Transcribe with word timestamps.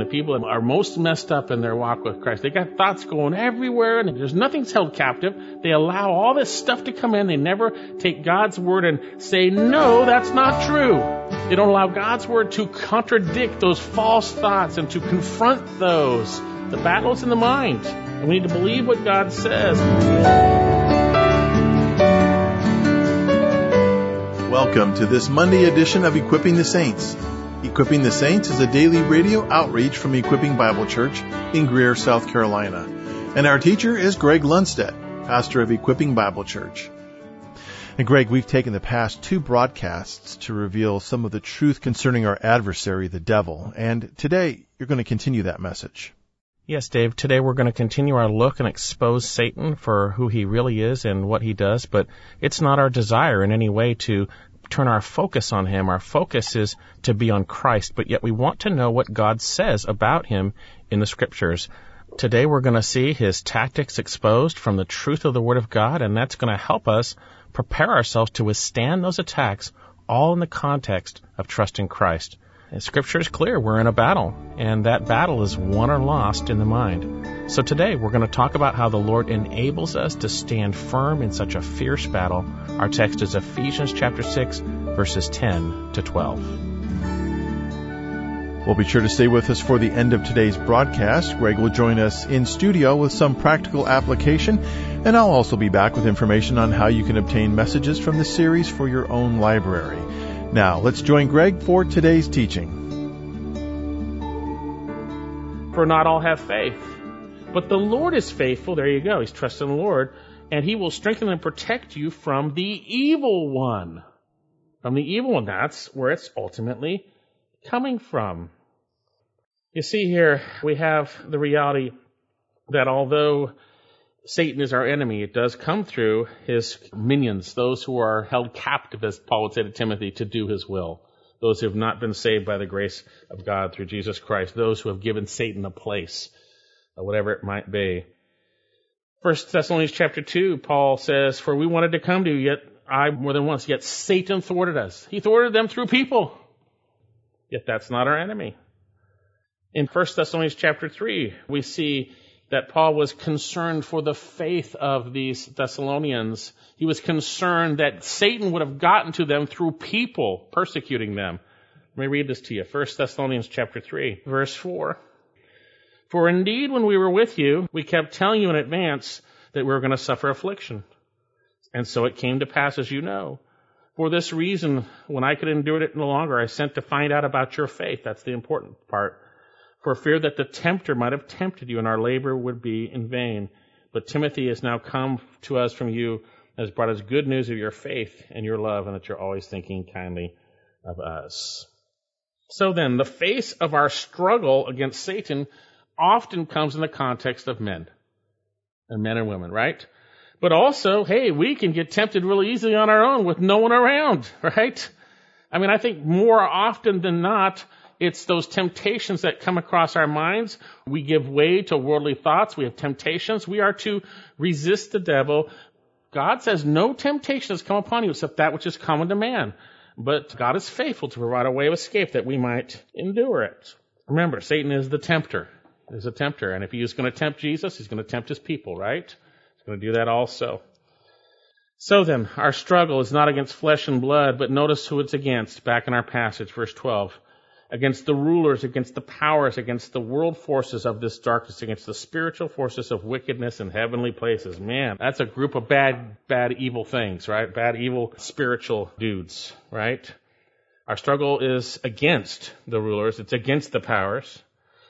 The 0.00 0.06
people 0.10 0.44
are 0.44 0.60
most 0.62 0.96
messed 0.98 1.30
up 1.30 1.50
in 1.50 1.60
their 1.60 1.76
walk 1.76 2.04
with 2.04 2.22
Christ, 2.22 2.42
they 2.42 2.50
got 2.50 2.76
thoughts 2.76 3.04
going 3.04 3.34
everywhere 3.34 4.00
and 4.00 4.16
there's 4.16 4.32
nothing's 4.32 4.72
held 4.72 4.94
captive. 4.94 5.34
They 5.62 5.72
allow 5.72 6.12
all 6.12 6.34
this 6.34 6.52
stuff 6.52 6.84
to 6.84 6.92
come 6.92 7.14
in. 7.14 7.26
They 7.26 7.36
never 7.36 7.70
take 7.98 8.24
God's 8.24 8.58
word 8.58 8.86
and 8.86 9.22
say, 9.22 9.50
no, 9.50 10.06
that's 10.06 10.30
not 10.30 10.66
true. 10.66 10.98
They 11.48 11.56
don't 11.56 11.68
allow 11.68 11.88
God's 11.88 12.26
word 12.26 12.52
to 12.52 12.66
contradict 12.66 13.60
those 13.60 13.78
false 13.78 14.32
thoughts 14.32 14.78
and 14.78 14.90
to 14.92 15.00
confront 15.00 15.78
those. 15.78 16.40
The 16.70 16.78
battle's 16.78 17.22
in 17.22 17.28
the 17.28 17.36
mind. 17.36 17.84
And 17.86 18.28
we 18.28 18.38
need 18.38 18.48
to 18.48 18.54
believe 18.54 18.86
what 18.86 19.04
God 19.04 19.32
says. 19.32 19.78
Welcome 24.50 24.94
to 24.94 25.06
this 25.06 25.28
Monday 25.28 25.64
edition 25.64 26.04
of 26.04 26.16
Equipping 26.16 26.54
the 26.56 26.64
Saints. 26.64 27.16
Equipping 27.62 28.02
the 28.02 28.10
Saints 28.10 28.48
is 28.48 28.58
a 28.58 28.66
daily 28.66 29.02
radio 29.02 29.46
outreach 29.52 29.98
from 29.98 30.14
Equipping 30.14 30.56
Bible 30.56 30.86
Church 30.86 31.20
in 31.52 31.66
Greer, 31.66 31.94
South 31.94 32.28
Carolina. 32.32 32.86
And 33.36 33.46
our 33.46 33.58
teacher 33.58 33.94
is 33.94 34.16
Greg 34.16 34.44
Lundstedt, 34.44 35.26
pastor 35.26 35.60
of 35.60 35.70
Equipping 35.70 36.14
Bible 36.14 36.44
Church. 36.44 36.90
And 37.98 38.06
Greg, 38.06 38.30
we've 38.30 38.46
taken 38.46 38.72
the 38.72 38.80
past 38.80 39.22
two 39.22 39.40
broadcasts 39.40 40.36
to 40.46 40.54
reveal 40.54 41.00
some 41.00 41.26
of 41.26 41.32
the 41.32 41.40
truth 41.40 41.82
concerning 41.82 42.24
our 42.24 42.38
adversary, 42.42 43.08
the 43.08 43.20
devil. 43.20 43.74
And 43.76 44.10
today, 44.16 44.64
you're 44.78 44.86
going 44.86 44.96
to 44.96 45.04
continue 45.04 45.42
that 45.42 45.60
message. 45.60 46.14
Yes, 46.66 46.88
Dave. 46.88 47.16
Today 47.16 47.40
we're 47.40 47.54
going 47.54 47.66
to 47.66 47.72
continue 47.72 48.14
our 48.14 48.30
look 48.30 48.60
and 48.60 48.68
expose 48.68 49.28
Satan 49.28 49.74
for 49.74 50.12
who 50.12 50.28
he 50.28 50.44
really 50.44 50.80
is 50.80 51.04
and 51.04 51.26
what 51.26 51.42
he 51.42 51.52
does, 51.52 51.84
but 51.84 52.06
it's 52.40 52.60
not 52.60 52.78
our 52.78 52.88
desire 52.88 53.42
in 53.42 53.50
any 53.50 53.68
way 53.68 53.94
to 53.94 54.28
turn 54.70 54.88
our 54.88 55.00
focus 55.00 55.52
on 55.52 55.66
him. 55.66 55.88
Our 55.88 56.00
focus 56.00 56.56
is 56.56 56.76
to 57.02 57.12
be 57.12 57.30
on 57.30 57.44
Christ, 57.44 57.92
but 57.94 58.08
yet 58.08 58.22
we 58.22 58.30
want 58.30 58.60
to 58.60 58.70
know 58.70 58.90
what 58.90 59.12
God 59.12 59.42
says 59.42 59.84
about 59.84 60.26
him 60.26 60.54
in 60.90 61.00
the 61.00 61.06
scriptures. 61.06 61.68
Today 62.16 62.46
we're 62.46 62.60
going 62.60 62.74
to 62.74 62.82
see 62.82 63.12
his 63.12 63.42
tactics 63.42 63.98
exposed 63.98 64.58
from 64.58 64.76
the 64.76 64.84
truth 64.84 65.24
of 65.24 65.34
the 65.34 65.42
Word 65.42 65.56
of 65.56 65.70
God, 65.70 66.02
and 66.02 66.16
that's 66.16 66.36
going 66.36 66.52
to 66.52 66.62
help 66.62 66.88
us 66.88 67.16
prepare 67.52 67.90
ourselves 67.90 68.30
to 68.32 68.44
withstand 68.44 69.02
those 69.02 69.18
attacks, 69.18 69.72
all 70.08 70.32
in 70.32 70.40
the 70.40 70.46
context 70.46 71.20
of 71.36 71.46
trusting 71.46 71.88
Christ. 71.88 72.36
Scripture 72.78 73.18
is 73.18 73.26
clear. 73.26 73.58
We're 73.58 73.80
in 73.80 73.88
a 73.88 73.92
battle, 73.92 74.32
and 74.56 74.86
that 74.86 75.04
battle 75.06 75.42
is 75.42 75.56
won 75.56 75.90
or 75.90 75.98
lost 75.98 76.50
in 76.50 76.58
the 76.58 76.64
mind. 76.64 77.50
So 77.50 77.62
today 77.62 77.96
we're 77.96 78.10
going 78.10 78.20
to 78.20 78.28
talk 78.28 78.54
about 78.54 78.76
how 78.76 78.88
the 78.88 78.96
Lord 78.96 79.28
enables 79.28 79.96
us 79.96 80.14
to 80.16 80.28
stand 80.28 80.76
firm 80.76 81.20
in 81.20 81.32
such 81.32 81.56
a 81.56 81.62
fierce 81.62 82.06
battle. 82.06 82.44
Our 82.68 82.88
text 82.88 83.22
is 83.22 83.34
Ephesians 83.34 83.92
chapter 83.92 84.22
6, 84.22 84.60
verses 84.60 85.28
10 85.28 85.94
to 85.94 86.02
12. 86.02 86.68
Well, 88.66 88.76
be 88.76 88.84
sure 88.84 89.00
to 89.00 89.08
stay 89.08 89.26
with 89.26 89.50
us 89.50 89.60
for 89.60 89.80
the 89.80 89.90
end 89.90 90.12
of 90.12 90.22
today's 90.22 90.56
broadcast. 90.56 91.38
Greg 91.38 91.58
will 91.58 91.70
join 91.70 91.98
us 91.98 92.24
in 92.24 92.46
studio 92.46 92.94
with 92.94 93.10
some 93.10 93.34
practical 93.34 93.88
application, 93.88 94.60
and 95.04 95.16
I'll 95.16 95.30
also 95.30 95.56
be 95.56 95.70
back 95.70 95.96
with 95.96 96.06
information 96.06 96.56
on 96.56 96.70
how 96.70 96.86
you 96.86 97.02
can 97.02 97.16
obtain 97.16 97.56
messages 97.56 97.98
from 97.98 98.18
the 98.18 98.24
series 98.24 98.68
for 98.68 98.86
your 98.86 99.10
own 99.10 99.38
library. 99.38 99.98
Now, 100.52 100.80
let's 100.80 101.00
join 101.00 101.28
Greg 101.28 101.62
for 101.62 101.84
today's 101.84 102.26
teaching. 102.26 102.68
For 105.72 105.86
not 105.86 106.08
all 106.08 106.18
have 106.18 106.40
faith, 106.40 106.82
but 107.52 107.68
the 107.68 107.78
Lord 107.78 108.14
is 108.14 108.32
faithful. 108.32 108.74
There 108.74 108.88
you 108.88 109.00
go. 109.00 109.20
He's 109.20 109.30
trusting 109.30 109.68
the 109.68 109.74
Lord, 109.74 110.12
and 110.50 110.64
He 110.64 110.74
will 110.74 110.90
strengthen 110.90 111.28
and 111.28 111.40
protect 111.40 111.94
you 111.94 112.10
from 112.10 112.54
the 112.54 112.62
evil 112.62 113.48
one. 113.48 114.02
From 114.82 114.94
the 114.94 115.04
evil 115.04 115.34
one. 115.34 115.44
That's 115.44 115.86
where 115.94 116.10
it's 116.10 116.30
ultimately 116.36 117.04
coming 117.66 118.00
from. 118.00 118.50
You 119.72 119.82
see 119.82 120.06
here, 120.06 120.42
we 120.64 120.74
have 120.74 121.12
the 121.28 121.38
reality 121.38 121.92
that 122.70 122.88
although 122.88 123.52
Satan 124.30 124.60
is 124.60 124.72
our 124.72 124.86
enemy, 124.86 125.24
it 125.24 125.34
does 125.34 125.56
come 125.56 125.84
through 125.84 126.28
his 126.46 126.78
minions, 126.94 127.52
those 127.54 127.82
who 127.82 127.98
are 127.98 128.22
held 128.22 128.54
captive, 128.54 129.02
as 129.02 129.18
Paul 129.18 129.50
say 129.50 129.64
to 129.64 129.72
Timothy, 129.72 130.12
to 130.12 130.24
do 130.24 130.46
his 130.46 130.68
will. 130.68 131.00
Those 131.40 131.58
who 131.58 131.66
have 131.66 131.74
not 131.74 131.98
been 131.98 132.14
saved 132.14 132.46
by 132.46 132.56
the 132.56 132.64
grace 132.64 133.02
of 133.28 133.44
God 133.44 133.72
through 133.72 133.86
Jesus 133.86 134.20
Christ. 134.20 134.54
Those 134.54 134.80
who 134.80 134.90
have 134.90 135.00
given 135.00 135.26
Satan 135.26 135.64
a 135.64 135.70
place, 135.72 136.28
uh, 136.96 137.02
whatever 137.02 137.32
it 137.32 137.42
might 137.42 137.72
be. 137.72 138.04
First 139.20 139.50
Thessalonians 139.50 139.90
chapter 139.90 140.22
2, 140.22 140.58
Paul 140.58 140.96
says, 140.96 141.40
For 141.40 141.56
we 141.56 141.66
wanted 141.66 141.90
to 141.92 141.98
come 141.98 142.22
to 142.22 142.30
you, 142.30 142.36
yet 142.36 142.58
I 142.88 143.10
more 143.10 143.32
than 143.32 143.46
once, 143.46 143.68
yet 143.68 143.82
Satan 143.82 144.42
thwarted 144.42 144.76
us. 144.76 145.08
He 145.10 145.18
thwarted 145.18 145.52
them 145.52 145.66
through 145.66 145.86
people. 145.86 146.38
Yet 147.50 147.66
that's 147.66 147.90
not 147.90 148.06
our 148.06 148.16
enemy. 148.16 148.56
In 149.74 149.86
1 149.86 150.06
Thessalonians 150.14 150.54
chapter 150.54 150.88
3, 150.88 151.34
we 151.48 151.62
see 151.62 152.12
that 152.50 152.68
Paul 152.68 152.94
was 152.94 153.12
concerned 153.12 153.84
for 153.84 154.02
the 154.02 154.14
faith 154.14 154.74
of 154.74 155.12
these 155.12 155.46
Thessalonians. 155.46 156.52
He 156.76 156.84
was 156.84 157.00
concerned 157.00 157.78
that 157.78 158.04
Satan 158.04 158.52
would 158.52 158.60
have 158.60 158.78
gotten 158.78 159.12
to 159.12 159.24
them 159.24 159.46
through 159.46 159.72
people 159.72 160.48
persecuting 160.50 161.14
them. 161.14 161.38
Let 161.96 162.02
me 162.02 162.06
read 162.08 162.28
this 162.28 162.40
to 162.42 162.54
you. 162.54 162.64
1 162.70 162.86
Thessalonians 162.98 163.46
chapter 163.46 163.80
3, 163.80 164.22
verse 164.26 164.54
4. 164.54 164.98
For 166.08 166.28
indeed, 166.28 166.72
when 166.72 166.86
we 166.86 166.96
were 166.96 167.10
with 167.10 167.38
you, 167.38 167.68
we 167.72 167.84
kept 167.84 168.14
telling 168.14 168.42
you 168.42 168.50
in 168.50 168.56
advance 168.56 169.22
that 169.52 169.64
we 169.64 169.72
were 169.72 169.80
going 169.80 169.92
to 169.92 169.96
suffer 169.96 170.28
affliction. 170.28 170.82
And 171.72 171.86
so 171.86 172.04
it 172.06 172.16
came 172.16 172.40
to 172.40 172.46
pass, 172.46 172.78
as 172.78 172.90
you 172.90 173.00
know. 173.00 173.38
For 173.94 174.10
this 174.10 174.32
reason, 174.32 174.86
when 175.06 175.22
I 175.22 175.36
could 175.36 175.48
endure 175.48 175.80
it 175.82 175.94
no 175.94 176.08
longer, 176.08 176.40
I 176.40 176.46
sent 176.46 176.74
to 176.74 176.82
find 176.82 177.12
out 177.12 177.24
about 177.24 177.56
your 177.56 177.68
faith. 177.68 178.00
That's 178.02 178.24
the 178.24 178.32
important 178.32 178.88
part 178.88 179.20
for 179.82 179.94
fear 179.94 180.18
that 180.18 180.36
the 180.36 180.44
tempter 180.44 180.94
might 180.94 181.12
have 181.12 181.26
tempted 181.26 181.68
you 181.68 181.78
and 181.78 181.88
our 181.88 182.00
labor 182.00 182.36
would 182.36 182.60
be 182.60 182.90
in 182.92 183.08
vain. 183.08 183.48
But 183.92 184.06
Timothy 184.06 184.48
has 184.48 184.62
now 184.62 184.78
come 184.78 185.18
to 185.42 185.58
us 185.58 185.72
from 185.72 185.88
you, 185.88 186.22
has 186.56 186.70
brought 186.70 186.90
us 186.90 187.00
good 187.00 187.26
news 187.26 187.48
of 187.48 187.56
your 187.56 187.70
faith 187.70 188.22
and 188.30 188.44
your 188.44 188.58
love, 188.58 188.86
and 188.86 188.94
that 188.94 189.08
you're 189.08 189.20
always 189.20 189.46
thinking 189.46 189.86
kindly 189.92 190.34
of 190.84 191.00
us. 191.00 191.66
So 192.50 192.72
then, 192.72 192.96
the 192.96 193.04
face 193.04 193.52
of 193.52 193.74
our 193.74 193.88
struggle 193.88 194.66
against 194.66 195.02
Satan 195.02 195.46
often 195.98 196.46
comes 196.46 196.74
in 196.74 196.80
the 196.80 196.88
context 196.88 197.48
of 197.48 197.60
men, 197.60 197.88
and 198.88 199.02
men 199.02 199.16
and 199.16 199.28
women, 199.28 199.50
right? 199.50 199.84
But 200.40 200.52
also, 200.52 201.04
hey, 201.04 201.30
we 201.30 201.54
can 201.54 201.72
get 201.72 201.90
tempted 201.90 202.24
really 202.24 202.50
easily 202.50 202.74
on 202.74 202.90
our 202.90 203.04
own 203.04 203.24
with 203.24 203.38
no 203.38 203.58
one 203.58 203.72
around, 203.72 204.28
right? 204.42 204.90
I 205.52 205.58
mean, 205.58 205.70
I 205.70 205.78
think 205.78 206.04
more 206.04 206.40
often 206.40 207.00
than 207.00 207.22
not, 207.22 207.64
it's 208.00 208.24
those 208.24 208.46
temptations 208.46 209.22
that 209.22 209.40
come 209.40 209.58
across 209.58 209.94
our 209.94 210.06
minds. 210.06 210.56
We 210.86 211.02
give 211.02 211.28
way 211.28 211.62
to 211.64 211.76
worldly 211.76 212.14
thoughts. 212.14 212.56
We 212.56 212.64
have 212.64 212.74
temptations. 212.74 213.46
We 213.46 213.60
are 213.60 213.74
to 213.74 214.00
resist 214.38 214.92
the 214.92 214.98
devil. 214.98 215.50
God 216.10 216.42
says 216.42 216.64
no 216.64 216.94
temptation 216.94 217.52
has 217.52 217.62
come 217.62 217.76
upon 217.76 218.04
you 218.04 218.10
except 218.10 218.38
that 218.38 218.54
which 218.54 218.66
is 218.66 218.78
common 218.78 219.10
to 219.10 219.14
man. 219.14 219.52
But 219.98 220.34
God 220.34 220.56
is 220.56 220.66
faithful 220.66 221.10
to 221.10 221.18
provide 221.18 221.44
a 221.44 221.50
way 221.50 221.66
of 221.66 221.74
escape 221.74 222.12
that 222.12 222.24
we 222.24 222.38
might 222.38 222.82
endure 222.94 223.42
it. 223.42 223.74
Remember, 224.08 224.40
Satan 224.40 224.72
is 224.72 224.88
the 224.88 224.98
tempter. 224.98 225.48
Is 225.90 226.06
a 226.06 226.10
tempter. 226.10 226.52
And 226.52 226.64
if 226.64 226.72
he 226.72 226.80
is 226.80 226.94
going 226.94 227.10
to 227.10 227.16
tempt 227.16 227.38
Jesus, 227.38 227.76
he's 227.76 227.88
going 227.88 228.02
to 228.02 228.08
tempt 228.08 228.30
his 228.30 228.38
people, 228.38 228.76
right? 228.76 229.04
He's 229.04 229.66
going 229.66 229.78
to 229.78 229.86
do 229.86 229.92
that 229.94 230.08
also. 230.08 230.62
So 231.76 232.04
then, 232.04 232.28
our 232.36 232.52
struggle 232.52 233.00
is 233.00 233.12
not 233.12 233.28
against 233.28 233.54
flesh 233.54 233.88
and 233.88 234.00
blood, 234.00 234.38
but 234.38 234.50
notice 234.50 234.86
who 234.86 235.00
it's 235.00 235.14
against 235.14 235.64
back 235.64 235.86
in 235.86 235.94
our 235.94 236.02
passage, 236.02 236.52
verse 236.52 236.72
12 236.72 237.18
against 237.70 238.04
the 238.04 238.14
rulers, 238.14 238.64
against 238.64 238.94
the 238.94 239.00
powers, 239.00 239.56
against 239.56 239.92
the 239.92 240.00
world 240.00 240.36
forces 240.36 240.86
of 240.86 241.00
this 241.00 241.18
darkness, 241.18 241.62
against 241.62 241.86
the 241.86 241.94
spiritual 241.94 242.48
forces 242.48 242.90
of 242.90 243.04
wickedness 243.04 243.60
in 243.60 243.70
heavenly 243.70 244.12
places. 244.12 244.58
Man, 244.58 244.96
that's 244.98 245.20
a 245.20 245.26
group 245.26 245.54
of 245.54 245.68
bad, 245.68 246.16
bad, 246.26 246.52
evil 246.58 246.84
things, 246.84 247.28
right? 247.28 247.52
Bad, 247.52 247.76
evil, 247.76 248.12
spiritual 248.16 248.90
dudes, 248.98 249.52
right? 249.70 250.12
Our 250.88 250.96
struggle 250.96 251.38
is 251.38 251.78
against 251.84 252.52
the 252.66 252.80
rulers. 252.80 253.20
It's 253.20 253.32
against 253.32 253.70
the 253.70 253.80
powers. 253.80 254.42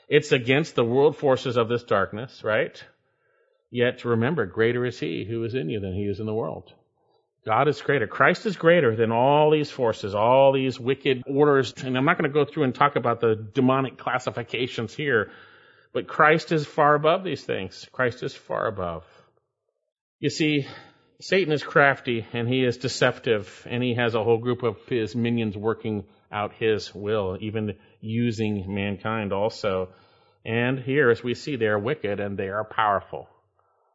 It's 0.09 0.31
against 0.31 0.75
the 0.75 0.83
world 0.83 1.15
forces 1.15 1.57
of 1.57 1.69
this 1.69 1.83
darkness, 1.83 2.43
right? 2.43 2.83
Yet 3.69 4.03
remember, 4.03 4.45
greater 4.45 4.85
is 4.85 4.99
he 4.99 5.23
who 5.23 5.43
is 5.43 5.53
in 5.53 5.69
you 5.69 5.79
than 5.79 5.93
he 5.93 6.03
is 6.03 6.19
in 6.19 6.25
the 6.25 6.33
world. 6.33 6.73
God 7.45 7.67
is 7.67 7.81
greater. 7.81 8.05
Christ 8.05 8.45
is 8.45 8.55
greater 8.55 8.95
than 8.95 9.11
all 9.11 9.49
these 9.49 9.71
forces, 9.71 10.13
all 10.13 10.53
these 10.53 10.79
wicked 10.79 11.23
orders. 11.25 11.73
And 11.83 11.97
I'm 11.97 12.05
not 12.05 12.17
going 12.19 12.29
to 12.29 12.33
go 12.33 12.45
through 12.45 12.63
and 12.63 12.75
talk 12.75 12.95
about 12.95 13.19
the 13.19 13.35
demonic 13.35 13.97
classifications 13.97 14.93
here, 14.93 15.31
but 15.91 16.07
Christ 16.07 16.51
is 16.51 16.67
far 16.67 16.93
above 16.93 17.23
these 17.23 17.43
things. 17.43 17.87
Christ 17.91 18.21
is 18.21 18.35
far 18.35 18.67
above. 18.67 19.03
You 20.19 20.29
see, 20.29 20.67
Satan 21.19 21.51
is 21.51 21.63
crafty 21.63 22.27
and 22.31 22.47
he 22.47 22.63
is 22.63 22.77
deceptive 22.77 23.65
and 23.67 23.81
he 23.81 23.95
has 23.95 24.13
a 24.13 24.23
whole 24.23 24.37
group 24.37 24.61
of 24.61 24.77
his 24.87 25.15
minions 25.15 25.57
working 25.57 26.05
out 26.31 26.53
his 26.53 26.93
will, 26.93 27.37
even 27.41 27.75
using 28.01 28.65
mankind 28.67 29.33
also. 29.33 29.89
And 30.45 30.77
here, 30.77 31.09
as 31.09 31.23
we 31.23 31.33
see, 31.33 31.55
they 31.55 31.65
are 31.65 31.79
wicked 31.79 32.19
and 32.19 32.37
they 32.37 32.49
are 32.49 32.63
powerful. 32.63 33.27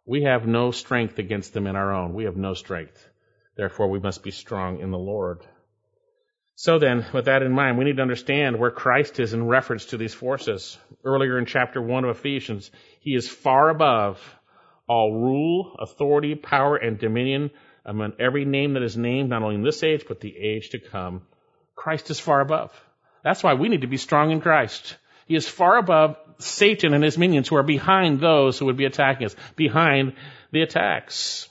We 0.04 0.24
have 0.24 0.46
no 0.48 0.72
strength 0.72 1.18
against 1.20 1.52
them 1.52 1.68
in 1.68 1.76
our 1.76 1.92
own. 1.94 2.12
We 2.12 2.24
have 2.24 2.36
no 2.36 2.54
strength. 2.54 3.08
Therefore, 3.56 3.88
we 3.88 4.00
must 4.00 4.22
be 4.22 4.30
strong 4.30 4.80
in 4.80 4.90
the 4.90 4.98
Lord. 4.98 5.40
So 6.54 6.78
then, 6.78 7.04
with 7.12 7.26
that 7.26 7.42
in 7.42 7.52
mind, 7.52 7.76
we 7.76 7.84
need 7.84 7.96
to 7.96 8.02
understand 8.02 8.58
where 8.58 8.70
Christ 8.70 9.20
is 9.20 9.34
in 9.34 9.46
reference 9.46 9.86
to 9.86 9.96
these 9.96 10.14
forces. 10.14 10.78
Earlier 11.04 11.38
in 11.38 11.46
chapter 11.46 11.82
1 11.82 12.04
of 12.04 12.16
Ephesians, 12.16 12.70
he 13.00 13.14
is 13.14 13.28
far 13.28 13.68
above 13.68 14.18
all 14.88 15.12
rule, 15.12 15.76
authority, 15.78 16.34
power, 16.34 16.76
and 16.76 16.98
dominion 16.98 17.50
among 17.84 18.14
every 18.18 18.44
name 18.44 18.74
that 18.74 18.82
is 18.82 18.96
named, 18.96 19.30
not 19.30 19.42
only 19.42 19.54
in 19.54 19.62
this 19.62 19.82
age, 19.82 20.04
but 20.08 20.20
the 20.20 20.36
age 20.36 20.70
to 20.70 20.78
come. 20.78 21.22
Christ 21.74 22.10
is 22.10 22.20
far 22.20 22.40
above. 22.40 22.72
That's 23.22 23.42
why 23.42 23.54
we 23.54 23.68
need 23.68 23.82
to 23.82 23.86
be 23.86 23.96
strong 23.96 24.30
in 24.30 24.40
Christ. 24.40 24.96
He 25.26 25.34
is 25.34 25.48
far 25.48 25.76
above 25.76 26.16
Satan 26.38 26.94
and 26.94 27.02
his 27.02 27.18
minions 27.18 27.48
who 27.48 27.56
are 27.56 27.62
behind 27.62 28.20
those 28.20 28.58
who 28.58 28.66
would 28.66 28.76
be 28.76 28.84
attacking 28.84 29.26
us, 29.26 29.36
behind 29.56 30.14
the 30.52 30.62
attacks. 30.62 31.48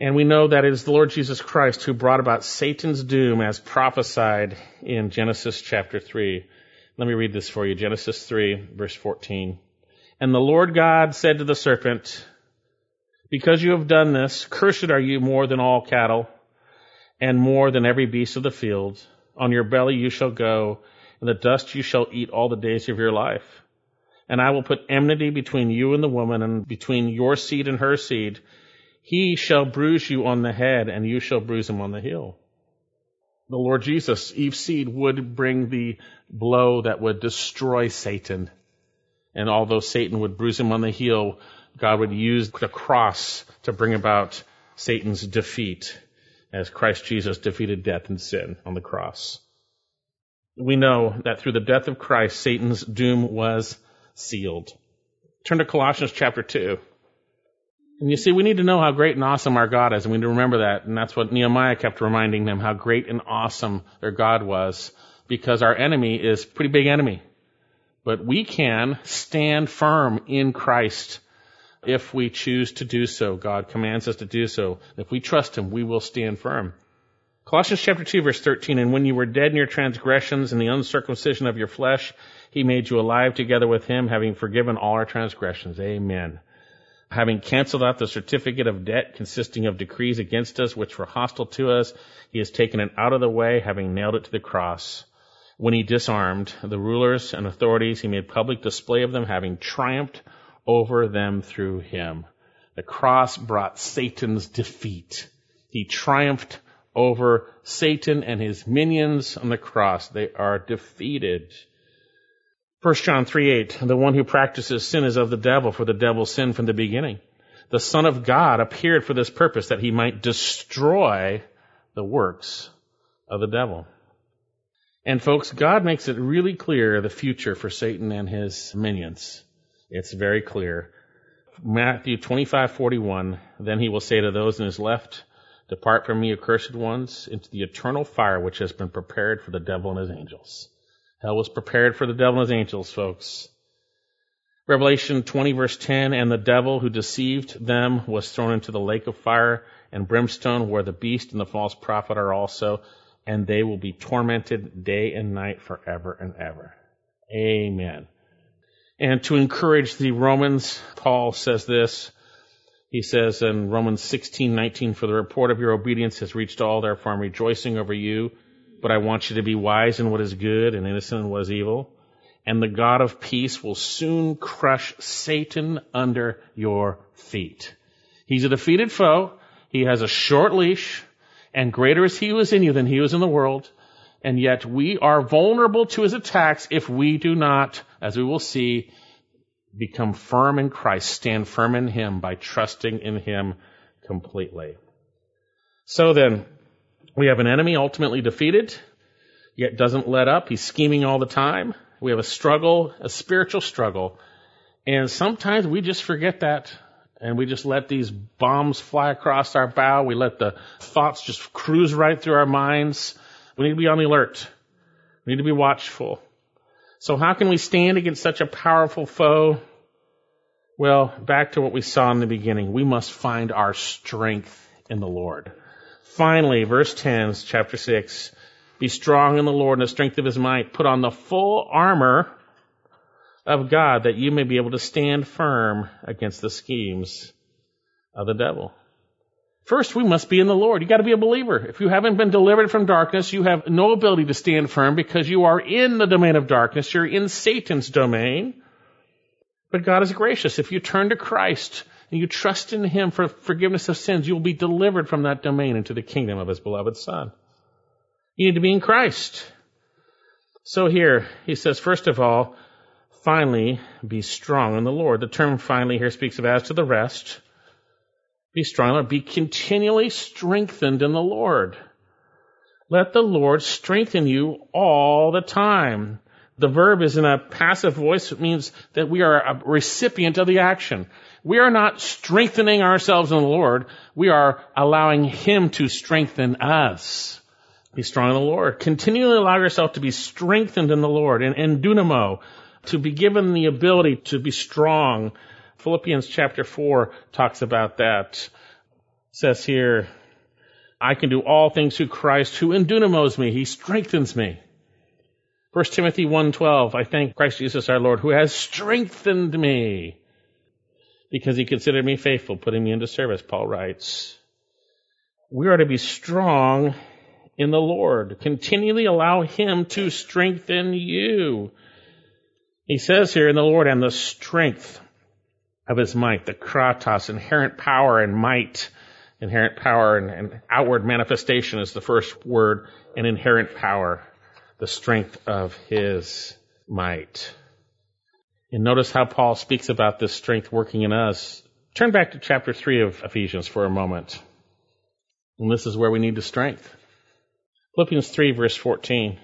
And 0.00 0.14
we 0.14 0.22
know 0.22 0.46
that 0.46 0.64
it 0.64 0.72
is 0.72 0.84
the 0.84 0.92
Lord 0.92 1.10
Jesus 1.10 1.42
Christ 1.42 1.82
who 1.82 1.92
brought 1.92 2.20
about 2.20 2.44
Satan's 2.44 3.02
doom 3.02 3.40
as 3.40 3.58
prophesied 3.58 4.56
in 4.80 5.10
Genesis 5.10 5.60
chapter 5.60 5.98
3. 5.98 6.46
Let 6.96 7.08
me 7.08 7.14
read 7.14 7.32
this 7.32 7.48
for 7.48 7.66
you. 7.66 7.74
Genesis 7.74 8.24
3, 8.24 8.68
verse 8.76 8.94
14. 8.94 9.58
And 10.20 10.32
the 10.32 10.38
Lord 10.38 10.72
God 10.72 11.16
said 11.16 11.38
to 11.38 11.44
the 11.44 11.56
serpent, 11.56 12.24
Because 13.28 13.60
you 13.60 13.72
have 13.72 13.88
done 13.88 14.12
this, 14.12 14.46
cursed 14.48 14.90
are 14.90 15.00
you 15.00 15.18
more 15.18 15.48
than 15.48 15.58
all 15.58 15.84
cattle, 15.84 16.28
and 17.20 17.36
more 17.36 17.72
than 17.72 17.84
every 17.84 18.06
beast 18.06 18.36
of 18.36 18.44
the 18.44 18.52
field. 18.52 19.04
On 19.36 19.50
your 19.50 19.64
belly 19.64 19.96
you 19.96 20.10
shall 20.10 20.30
go, 20.30 20.78
and 21.20 21.28
the 21.28 21.34
dust 21.34 21.74
you 21.74 21.82
shall 21.82 22.06
eat 22.12 22.30
all 22.30 22.48
the 22.48 22.56
days 22.56 22.88
of 22.88 22.98
your 22.98 23.12
life. 23.12 23.62
And 24.28 24.40
I 24.40 24.50
will 24.50 24.62
put 24.62 24.86
enmity 24.88 25.30
between 25.30 25.70
you 25.70 25.94
and 25.94 26.02
the 26.04 26.08
woman, 26.08 26.42
and 26.42 26.68
between 26.68 27.08
your 27.08 27.34
seed 27.34 27.66
and 27.66 27.80
her 27.80 27.96
seed 27.96 28.38
he 29.08 29.36
shall 29.36 29.64
bruise 29.64 30.10
you 30.10 30.26
on 30.26 30.42
the 30.42 30.52
head, 30.52 30.90
and 30.90 31.08
you 31.08 31.18
shall 31.18 31.40
bruise 31.40 31.70
him 31.70 31.80
on 31.80 31.92
the 31.92 32.00
heel. 32.02 32.36
The 33.48 33.56
Lord 33.56 33.80
Jesus, 33.80 34.34
Eve's 34.36 34.60
seed, 34.60 34.86
would 34.86 35.34
bring 35.34 35.70
the 35.70 35.96
blow 36.28 36.82
that 36.82 37.00
would 37.00 37.18
destroy 37.18 37.88
Satan. 37.88 38.50
And 39.34 39.48
although 39.48 39.80
Satan 39.80 40.18
would 40.20 40.36
bruise 40.36 40.60
him 40.60 40.72
on 40.72 40.82
the 40.82 40.90
heel, 40.90 41.38
God 41.78 42.00
would 42.00 42.12
use 42.12 42.50
the 42.50 42.68
cross 42.68 43.46
to 43.62 43.72
bring 43.72 43.94
about 43.94 44.44
Satan's 44.76 45.26
defeat 45.26 45.98
as 46.52 46.68
Christ 46.68 47.06
Jesus 47.06 47.38
defeated 47.38 47.84
death 47.84 48.10
and 48.10 48.20
sin 48.20 48.58
on 48.66 48.74
the 48.74 48.82
cross. 48.82 49.40
We 50.54 50.76
know 50.76 51.18
that 51.24 51.40
through 51.40 51.52
the 51.52 51.60
death 51.60 51.88
of 51.88 51.98
Christ, 51.98 52.38
Satan's 52.38 52.84
doom 52.84 53.32
was 53.32 53.78
sealed. 54.14 54.70
Turn 55.44 55.56
to 55.56 55.64
Colossians 55.64 56.12
chapter 56.12 56.42
2. 56.42 56.78
And 58.00 58.10
you 58.10 58.16
see, 58.16 58.30
we 58.30 58.44
need 58.44 58.58
to 58.58 58.62
know 58.62 58.80
how 58.80 58.92
great 58.92 59.16
and 59.16 59.24
awesome 59.24 59.56
our 59.56 59.66
God 59.66 59.92
is, 59.92 60.04
and 60.04 60.12
we 60.12 60.18
need 60.18 60.22
to 60.22 60.28
remember 60.28 60.58
that. 60.58 60.84
And 60.84 60.96
that's 60.96 61.16
what 61.16 61.32
Nehemiah 61.32 61.74
kept 61.74 62.00
reminding 62.00 62.44
them, 62.44 62.60
how 62.60 62.72
great 62.72 63.08
and 63.08 63.20
awesome 63.26 63.82
their 64.00 64.12
God 64.12 64.44
was, 64.44 64.92
because 65.26 65.62
our 65.62 65.74
enemy 65.74 66.16
is 66.16 66.44
pretty 66.44 66.70
big 66.70 66.86
enemy. 66.86 67.22
But 68.04 68.24
we 68.24 68.44
can 68.44 68.98
stand 69.02 69.68
firm 69.68 70.20
in 70.28 70.52
Christ 70.52 71.18
if 71.84 72.14
we 72.14 72.30
choose 72.30 72.72
to 72.72 72.84
do 72.84 73.04
so. 73.06 73.36
God 73.36 73.68
commands 73.68 74.06
us 74.06 74.16
to 74.16 74.26
do 74.26 74.46
so. 74.46 74.78
If 74.96 75.10
we 75.10 75.18
trust 75.18 75.58
Him, 75.58 75.70
we 75.70 75.82
will 75.82 76.00
stand 76.00 76.38
firm. 76.38 76.74
Colossians 77.44 77.80
chapter 77.80 78.04
2 78.04 78.22
verse 78.22 78.40
13, 78.40 78.78
and 78.78 78.92
when 78.92 79.06
you 79.06 79.14
were 79.16 79.26
dead 79.26 79.50
in 79.50 79.56
your 79.56 79.66
transgressions 79.66 80.52
and 80.52 80.60
the 80.60 80.66
uncircumcision 80.68 81.48
of 81.48 81.58
your 81.58 81.66
flesh, 81.66 82.12
He 82.52 82.62
made 82.62 82.88
you 82.88 83.00
alive 83.00 83.34
together 83.34 83.66
with 83.66 83.86
Him, 83.86 84.06
having 84.06 84.36
forgiven 84.36 84.76
all 84.76 84.92
our 84.92 85.04
transgressions. 85.04 85.80
Amen 85.80 86.38
having 87.10 87.40
canceled 87.40 87.82
out 87.82 87.98
the 87.98 88.06
certificate 88.06 88.66
of 88.66 88.84
debt 88.84 89.14
consisting 89.14 89.66
of 89.66 89.78
decrees 89.78 90.18
against 90.18 90.60
us 90.60 90.76
which 90.76 90.98
were 90.98 91.06
hostile 91.06 91.46
to 91.46 91.70
us, 91.70 91.92
he 92.30 92.38
has 92.38 92.50
taken 92.50 92.80
it 92.80 92.92
out 92.96 93.12
of 93.12 93.20
the 93.20 93.28
way, 93.28 93.60
having 93.60 93.94
nailed 93.94 94.14
it 94.14 94.24
to 94.24 94.30
the 94.30 94.40
cross. 94.40 95.04
When 95.56 95.74
he 95.74 95.82
disarmed 95.82 96.52
the 96.62 96.78
rulers 96.78 97.34
and 97.34 97.46
authorities, 97.46 98.00
he 98.00 98.08
made 98.08 98.28
public 98.28 98.62
display 98.62 99.02
of 99.02 99.12
them, 99.12 99.24
having 99.24 99.56
triumphed 99.56 100.22
over 100.66 101.08
them 101.08 101.42
through 101.42 101.80
him. 101.80 102.26
The 102.76 102.82
cross 102.82 103.36
brought 103.36 103.78
Satan's 103.78 104.46
defeat. 104.46 105.28
He 105.70 105.84
triumphed 105.84 106.60
over 106.94 107.52
Satan 107.62 108.22
and 108.22 108.40
his 108.40 108.66
minions 108.66 109.36
on 109.36 109.48
the 109.48 109.58
cross. 109.58 110.08
They 110.08 110.30
are 110.32 110.58
defeated. 110.58 111.52
1 112.80 112.94
John 112.94 113.24
3 113.24 113.50
8, 113.50 113.78
the 113.82 113.96
one 113.96 114.14
who 114.14 114.22
practices 114.22 114.86
sin 114.86 115.02
is 115.02 115.16
of 115.16 115.30
the 115.30 115.36
devil, 115.36 115.72
for 115.72 115.84
the 115.84 115.92
devil 115.92 116.24
sinned 116.24 116.54
from 116.54 116.66
the 116.66 116.72
beginning. 116.72 117.18
The 117.70 117.80
Son 117.80 118.06
of 118.06 118.22
God 118.22 118.60
appeared 118.60 119.04
for 119.04 119.14
this 119.14 119.30
purpose, 119.30 119.68
that 119.68 119.80
he 119.80 119.90
might 119.90 120.22
destroy 120.22 121.42
the 121.94 122.04
works 122.04 122.70
of 123.26 123.40
the 123.40 123.48
devil. 123.48 123.84
And 125.04 125.20
folks, 125.20 125.50
God 125.50 125.84
makes 125.84 126.06
it 126.06 126.18
really 126.18 126.54
clear 126.54 127.00
the 127.00 127.10
future 127.10 127.56
for 127.56 127.68
Satan 127.68 128.12
and 128.12 128.28
his 128.28 128.72
minions. 128.76 129.42
It's 129.90 130.12
very 130.12 130.42
clear. 130.42 130.92
Matthew 131.60 132.16
25:41, 132.16 133.40
then 133.58 133.80
he 133.80 133.88
will 133.88 134.00
say 134.00 134.20
to 134.20 134.30
those 134.30 134.60
in 134.60 134.66
his 134.66 134.78
left, 134.78 135.24
depart 135.68 136.06
from 136.06 136.20
me, 136.20 136.32
accursed 136.32 136.76
ones, 136.76 137.26
into 137.26 137.50
the 137.50 137.62
eternal 137.62 138.04
fire 138.04 138.38
which 138.38 138.58
has 138.58 138.70
been 138.70 138.88
prepared 138.88 139.42
for 139.42 139.50
the 139.50 139.58
devil 139.58 139.90
and 139.90 139.98
his 139.98 140.16
angels. 140.16 140.68
Hell 141.20 141.36
was 141.36 141.48
prepared 141.48 141.96
for 141.96 142.06
the 142.06 142.14
devil 142.14 142.40
and 142.40 142.48
his 142.48 142.56
angels, 142.56 142.92
folks. 142.92 143.48
Revelation 144.68 145.22
20 145.22 145.52
verse 145.52 145.76
10, 145.76 146.12
and 146.12 146.30
the 146.30 146.38
devil 146.38 146.78
who 146.78 146.90
deceived 146.90 147.64
them 147.64 148.06
was 148.06 148.30
thrown 148.30 148.52
into 148.52 148.70
the 148.70 148.78
lake 148.78 149.06
of 149.06 149.16
fire 149.16 149.64
and 149.90 150.06
brimstone 150.06 150.68
where 150.68 150.82
the 150.82 150.92
beast 150.92 151.32
and 151.32 151.40
the 151.40 151.46
false 151.46 151.74
prophet 151.74 152.18
are 152.18 152.32
also, 152.32 152.82
and 153.26 153.46
they 153.46 153.62
will 153.62 153.78
be 153.78 153.92
tormented 153.92 154.84
day 154.84 155.14
and 155.14 155.34
night 155.34 155.60
forever 155.62 156.16
and 156.20 156.36
ever. 156.36 156.74
Amen. 157.34 158.06
And 159.00 159.22
to 159.24 159.36
encourage 159.36 159.96
the 159.96 160.12
Romans, 160.12 160.80
Paul 160.96 161.32
says 161.32 161.66
this. 161.66 162.12
He 162.90 163.02
says 163.02 163.42
in 163.42 163.70
Romans 163.70 164.02
16:19, 164.02 164.94
"For 164.94 165.06
the 165.06 165.14
report 165.14 165.50
of 165.50 165.60
your 165.60 165.72
obedience 165.72 166.20
has 166.20 166.34
reached 166.34 166.60
all, 166.60 166.80
therefore 166.80 167.12
I'm 167.12 167.20
rejoicing 167.20 167.76
over 167.76 167.92
you." 167.92 168.32
But 168.80 168.90
I 168.90 168.98
want 168.98 169.30
you 169.30 169.36
to 169.36 169.42
be 169.42 169.54
wise 169.54 170.00
in 170.00 170.10
what 170.10 170.20
is 170.20 170.34
good 170.34 170.74
and 170.74 170.86
innocent 170.86 171.22
in 171.22 171.30
what 171.30 171.42
is 171.42 171.50
evil. 171.50 171.90
And 172.46 172.62
the 172.62 172.68
God 172.68 173.00
of 173.00 173.20
peace 173.20 173.62
will 173.62 173.74
soon 173.74 174.36
crush 174.36 174.94
Satan 174.98 175.80
under 175.92 176.40
your 176.54 176.98
feet. 177.14 177.74
He's 178.26 178.44
a 178.44 178.48
defeated 178.48 178.90
foe. 178.90 179.32
He 179.68 179.82
has 179.82 180.02
a 180.02 180.08
short 180.08 180.54
leash 180.54 181.02
and 181.54 181.72
greater 181.72 182.04
is 182.04 182.18
he 182.18 182.28
who 182.28 182.38
is 182.38 182.52
in 182.52 182.62
you 182.62 182.72
than 182.72 182.86
he 182.86 182.96
who 182.98 183.04
is 183.04 183.14
in 183.14 183.20
the 183.20 183.26
world. 183.26 183.70
And 184.22 184.38
yet 184.38 184.64
we 184.64 184.98
are 184.98 185.22
vulnerable 185.22 185.86
to 185.86 186.02
his 186.02 186.12
attacks 186.12 186.68
if 186.70 186.88
we 186.88 187.18
do 187.18 187.34
not, 187.34 187.82
as 188.00 188.16
we 188.16 188.24
will 188.24 188.38
see, 188.38 188.90
become 189.76 190.12
firm 190.12 190.58
in 190.58 190.70
Christ, 190.70 191.10
stand 191.10 191.46
firm 191.46 191.74
in 191.74 191.88
him 191.88 192.20
by 192.20 192.34
trusting 192.34 193.00
in 193.00 193.16
him 193.20 193.54
completely. 194.06 194.76
So 195.84 196.12
then, 196.12 196.44
we 197.18 197.26
have 197.26 197.40
an 197.40 197.48
enemy 197.48 197.74
ultimately 197.74 198.20
defeated, 198.20 198.76
yet 199.56 199.76
doesn't 199.76 200.08
let 200.08 200.28
up. 200.28 200.48
He's 200.48 200.60
scheming 200.60 201.04
all 201.04 201.18
the 201.18 201.26
time. 201.26 201.74
We 202.00 202.12
have 202.12 202.20
a 202.20 202.24
struggle, 202.24 202.94
a 203.00 203.08
spiritual 203.08 203.60
struggle. 203.60 204.20
And 204.86 205.10
sometimes 205.10 205.66
we 205.66 205.80
just 205.80 206.04
forget 206.04 206.40
that 206.40 206.72
and 207.20 207.36
we 207.36 207.46
just 207.46 207.64
let 207.64 207.88
these 207.88 208.08
bombs 208.08 208.78
fly 208.78 209.10
across 209.10 209.56
our 209.56 209.66
bow. 209.66 210.04
We 210.04 210.14
let 210.14 210.38
the 210.38 210.54
thoughts 210.78 211.24
just 211.24 211.52
cruise 211.52 211.92
right 211.92 212.22
through 212.22 212.34
our 212.34 212.46
minds. 212.46 213.18
We 213.56 213.64
need 213.64 213.70
to 213.70 213.76
be 213.76 213.88
on 213.88 213.98
the 213.98 214.04
alert. 214.04 214.46
We 215.24 215.32
need 215.32 215.38
to 215.38 215.44
be 215.44 215.50
watchful. 215.50 216.22
So 217.00 217.16
how 217.16 217.34
can 217.34 217.48
we 217.48 217.56
stand 217.56 217.98
against 217.98 218.22
such 218.22 218.40
a 218.40 218.46
powerful 218.46 219.06
foe? 219.06 219.60
Well, 220.78 221.12
back 221.20 221.52
to 221.52 221.60
what 221.60 221.72
we 221.72 221.80
saw 221.80 222.12
in 222.12 222.20
the 222.20 222.28
beginning. 222.28 222.72
We 222.72 222.84
must 222.84 223.10
find 223.10 223.50
our 223.50 223.74
strength 223.74 224.68
in 224.88 225.00
the 225.00 225.08
Lord. 225.08 225.50
Finally, 226.16 226.64
verse 226.64 226.94
10, 226.94 227.34
chapter 227.34 227.76
6. 227.76 228.32
Be 228.78 228.88
strong 228.88 229.38
in 229.38 229.44
the 229.44 229.52
Lord 229.52 229.78
and 229.78 229.86
the 229.86 229.90
strength 229.90 230.18
of 230.18 230.24
his 230.24 230.38
might. 230.38 230.72
Put 230.72 230.86
on 230.86 231.00
the 231.00 231.10
full 231.10 231.68
armor 231.70 232.28
of 233.46 233.70
God 233.70 234.04
that 234.04 234.16
you 234.16 234.30
may 234.30 234.44
be 234.44 234.56
able 234.56 234.72
to 234.72 234.78
stand 234.78 235.26
firm 235.26 235.88
against 236.04 236.40
the 236.40 236.50
schemes 236.50 237.32
of 238.14 238.26
the 238.26 238.34
devil. 238.34 238.72
First, 239.64 239.94
we 239.94 240.02
must 240.02 240.30
be 240.30 240.40
in 240.40 240.46
the 240.46 240.54
Lord. 240.54 240.80
You 240.80 240.88
gotta 240.88 241.02
be 241.02 241.12
a 241.12 241.18
believer. 241.18 241.58
If 241.58 241.80
you 241.80 241.88
haven't 241.88 242.16
been 242.16 242.30
delivered 242.30 242.70
from 242.70 242.86
darkness, 242.86 243.32
you 243.32 243.42
have 243.42 243.68
no 243.68 243.92
ability 243.92 244.24
to 244.26 244.34
stand 244.34 244.70
firm 244.70 244.94
because 244.94 245.28
you 245.28 245.44
are 245.44 245.60
in 245.60 245.98
the 245.98 246.06
domain 246.06 246.36
of 246.36 246.46
darkness. 246.46 246.92
You're 246.92 247.06
in 247.06 247.28
Satan's 247.28 247.90
domain. 247.90 248.62
But 249.70 249.84
God 249.84 250.02
is 250.02 250.12
gracious. 250.12 250.58
If 250.58 250.72
you 250.72 250.80
turn 250.80 251.10
to 251.10 251.16
Christ, 251.16 251.84
and 252.10 252.20
you 252.20 252.26
trust 252.26 252.72
in 252.72 252.84
Him 252.84 253.10
for 253.10 253.28
forgiveness 253.28 253.88
of 253.88 253.96
sins, 253.96 254.26
you 254.26 254.34
will 254.34 254.40
be 254.40 254.54
delivered 254.54 255.08
from 255.08 255.22
that 255.22 255.42
domain 255.42 255.76
into 255.76 255.94
the 255.94 256.02
kingdom 256.02 256.38
of 256.38 256.48
His 256.48 256.60
beloved 256.60 256.96
Son. 256.96 257.32
You 258.36 258.46
need 258.46 258.54
to 258.54 258.60
be 258.60 258.72
in 258.72 258.80
Christ. 258.80 259.44
So 260.64 260.86
here, 260.86 261.26
he 261.44 261.54
says, 261.54 261.78
first 261.78 262.06
of 262.06 262.20
all, 262.20 262.54
finally, 263.24 263.80
be 264.06 264.22
strong 264.22 264.76
in 264.76 264.84
the 264.84 264.92
Lord. 264.92 265.20
The 265.20 265.26
term 265.26 265.58
finally 265.58 265.98
here 265.98 266.10
speaks 266.10 266.38
of 266.38 266.44
as 266.44 266.64
to 266.64 266.74
the 266.74 266.84
rest. 266.84 267.40
Be 268.54 268.64
strong. 268.64 269.06
Be 269.06 269.20
continually 269.20 270.10
strengthened 270.10 271.02
in 271.02 271.12
the 271.12 271.22
Lord. 271.22 271.76
Let 272.90 273.12
the 273.12 273.22
Lord 273.22 273.62
strengthen 273.62 274.26
you 274.26 274.66
all 274.72 275.30
the 275.32 275.42
time. 275.42 276.20
The 276.58 276.68
verb 276.68 277.02
is 277.02 277.16
in 277.16 277.24
a 277.24 277.38
passive 277.38 277.94
voice. 277.94 278.32
It 278.32 278.40
means 278.40 278.72
that 278.94 279.08
we 279.08 279.22
are 279.22 279.40
a 279.40 279.62
recipient 279.64 280.38
of 280.38 280.48
the 280.48 280.58
action. 280.58 281.06
We 281.44 281.58
are 281.60 281.70
not 281.70 282.00
strengthening 282.00 282.82
ourselves 282.82 283.30
in 283.30 283.38
the 283.38 283.46
Lord. 283.46 283.86
We 284.16 284.28
are 284.28 284.60
allowing 284.76 285.24
Him 285.24 285.70
to 285.70 285.88
strengthen 285.88 286.56
us. 286.56 287.40
Be 287.94 288.02
strong 288.02 288.30
in 288.30 288.34
the 288.34 288.40
Lord. 288.40 288.80
Continually 288.80 289.38
allow 289.38 289.58
yourself 289.58 289.92
to 289.92 290.00
be 290.00 290.10
strengthened 290.10 290.90
in 290.90 291.00
the 291.00 291.08
Lord 291.08 291.42
and, 291.42 291.56
and 291.56 291.82
dunamo, 291.82 292.40
to 292.86 292.98
be 292.98 293.12
given 293.12 293.54
the 293.54 293.66
ability 293.66 294.16
to 294.26 294.38
be 294.38 294.50
strong. 294.50 295.32
Philippians 295.78 296.26
chapter 296.26 296.64
4 296.64 297.12
talks 297.32 297.62
about 297.62 297.98
that. 297.98 298.32
It 298.32 298.50
says 299.30 299.64
here, 299.64 300.08
I 301.00 301.14
can 301.14 301.30
do 301.30 301.40
all 301.40 301.70
things 301.70 301.96
through 301.96 302.08
Christ 302.08 302.56
who 302.56 302.70
endunamos 302.70 303.38
me. 303.38 303.52
He 303.52 303.64
strengthens 303.64 304.34
me. 304.34 304.58
1 305.72 305.84
Timothy 305.86 306.24
1.12, 306.24 306.94
I 306.94 307.04
thank 307.04 307.36
Christ 307.36 307.58
Jesus 307.58 307.88
our 307.88 308.00
Lord 308.00 308.20
who 308.20 308.30
has 308.30 308.54
strengthened 308.54 309.58
me 309.58 310.18
because 311.30 311.56
he 311.56 311.66
considered 311.66 312.04
me 312.04 312.16
faithful, 312.16 312.56
putting 312.56 312.82
me 312.82 312.92
into 312.92 313.06
service, 313.06 313.42
Paul 313.42 313.66
writes. 313.66 314.36
We 315.50 315.68
are 315.68 315.76
to 315.76 315.86
be 315.86 315.98
strong 315.98 316.94
in 317.56 317.70
the 317.70 317.80
Lord. 317.80 318.38
Continually 318.40 319.04
allow 319.04 319.42
him 319.42 319.84
to 319.86 320.08
strengthen 320.08 320.94
you. 320.94 321.70
He 322.86 322.96
says 322.96 323.34
here 323.34 323.48
in 323.48 323.56
the 323.56 323.62
Lord 323.62 323.86
and 323.86 324.02
the 324.02 324.10
strength 324.10 325.00
of 325.86 325.98
his 325.98 326.14
might, 326.14 326.46
the 326.46 326.54
kratos, 326.54 327.28
inherent 327.28 327.76
power 327.76 328.20
and 328.20 328.34
might 328.34 328.90
Inherent 329.40 329.76
power 329.76 330.18
and, 330.18 330.30
and 330.30 330.60
outward 330.68 331.04
manifestation 331.04 331.78
is 331.78 331.92
the 331.92 332.00
first 332.00 332.44
word, 332.44 332.88
and 333.16 333.24
inherent 333.24 333.76
power, 333.76 334.20
the 334.78 334.86
strength 334.86 335.36
of 335.46 335.76
his 335.88 336.56
might. 336.88 337.52
And 338.70 338.84
notice 338.84 339.10
how 339.10 339.24
Paul 339.24 339.54
speaks 339.54 339.88
about 339.88 340.18
this 340.18 340.32
strength 340.32 340.70
working 340.70 341.02
in 341.02 341.12
us. 341.12 341.62
Turn 341.94 342.10
back 342.10 342.32
to 342.32 342.38
chapter 342.38 342.72
3 342.72 343.02
of 343.02 343.22
Ephesians 343.24 343.66
for 343.66 343.84
a 343.84 343.90
moment. 343.90 344.40
And 345.58 345.70
this 345.70 345.86
is 345.86 345.96
where 345.96 346.10
we 346.10 346.20
need 346.20 346.36
the 346.36 346.42
strength. 346.42 346.88
Philippians 347.94 348.28
3 348.28 348.52
verse 348.52 348.76
14. 348.76 349.40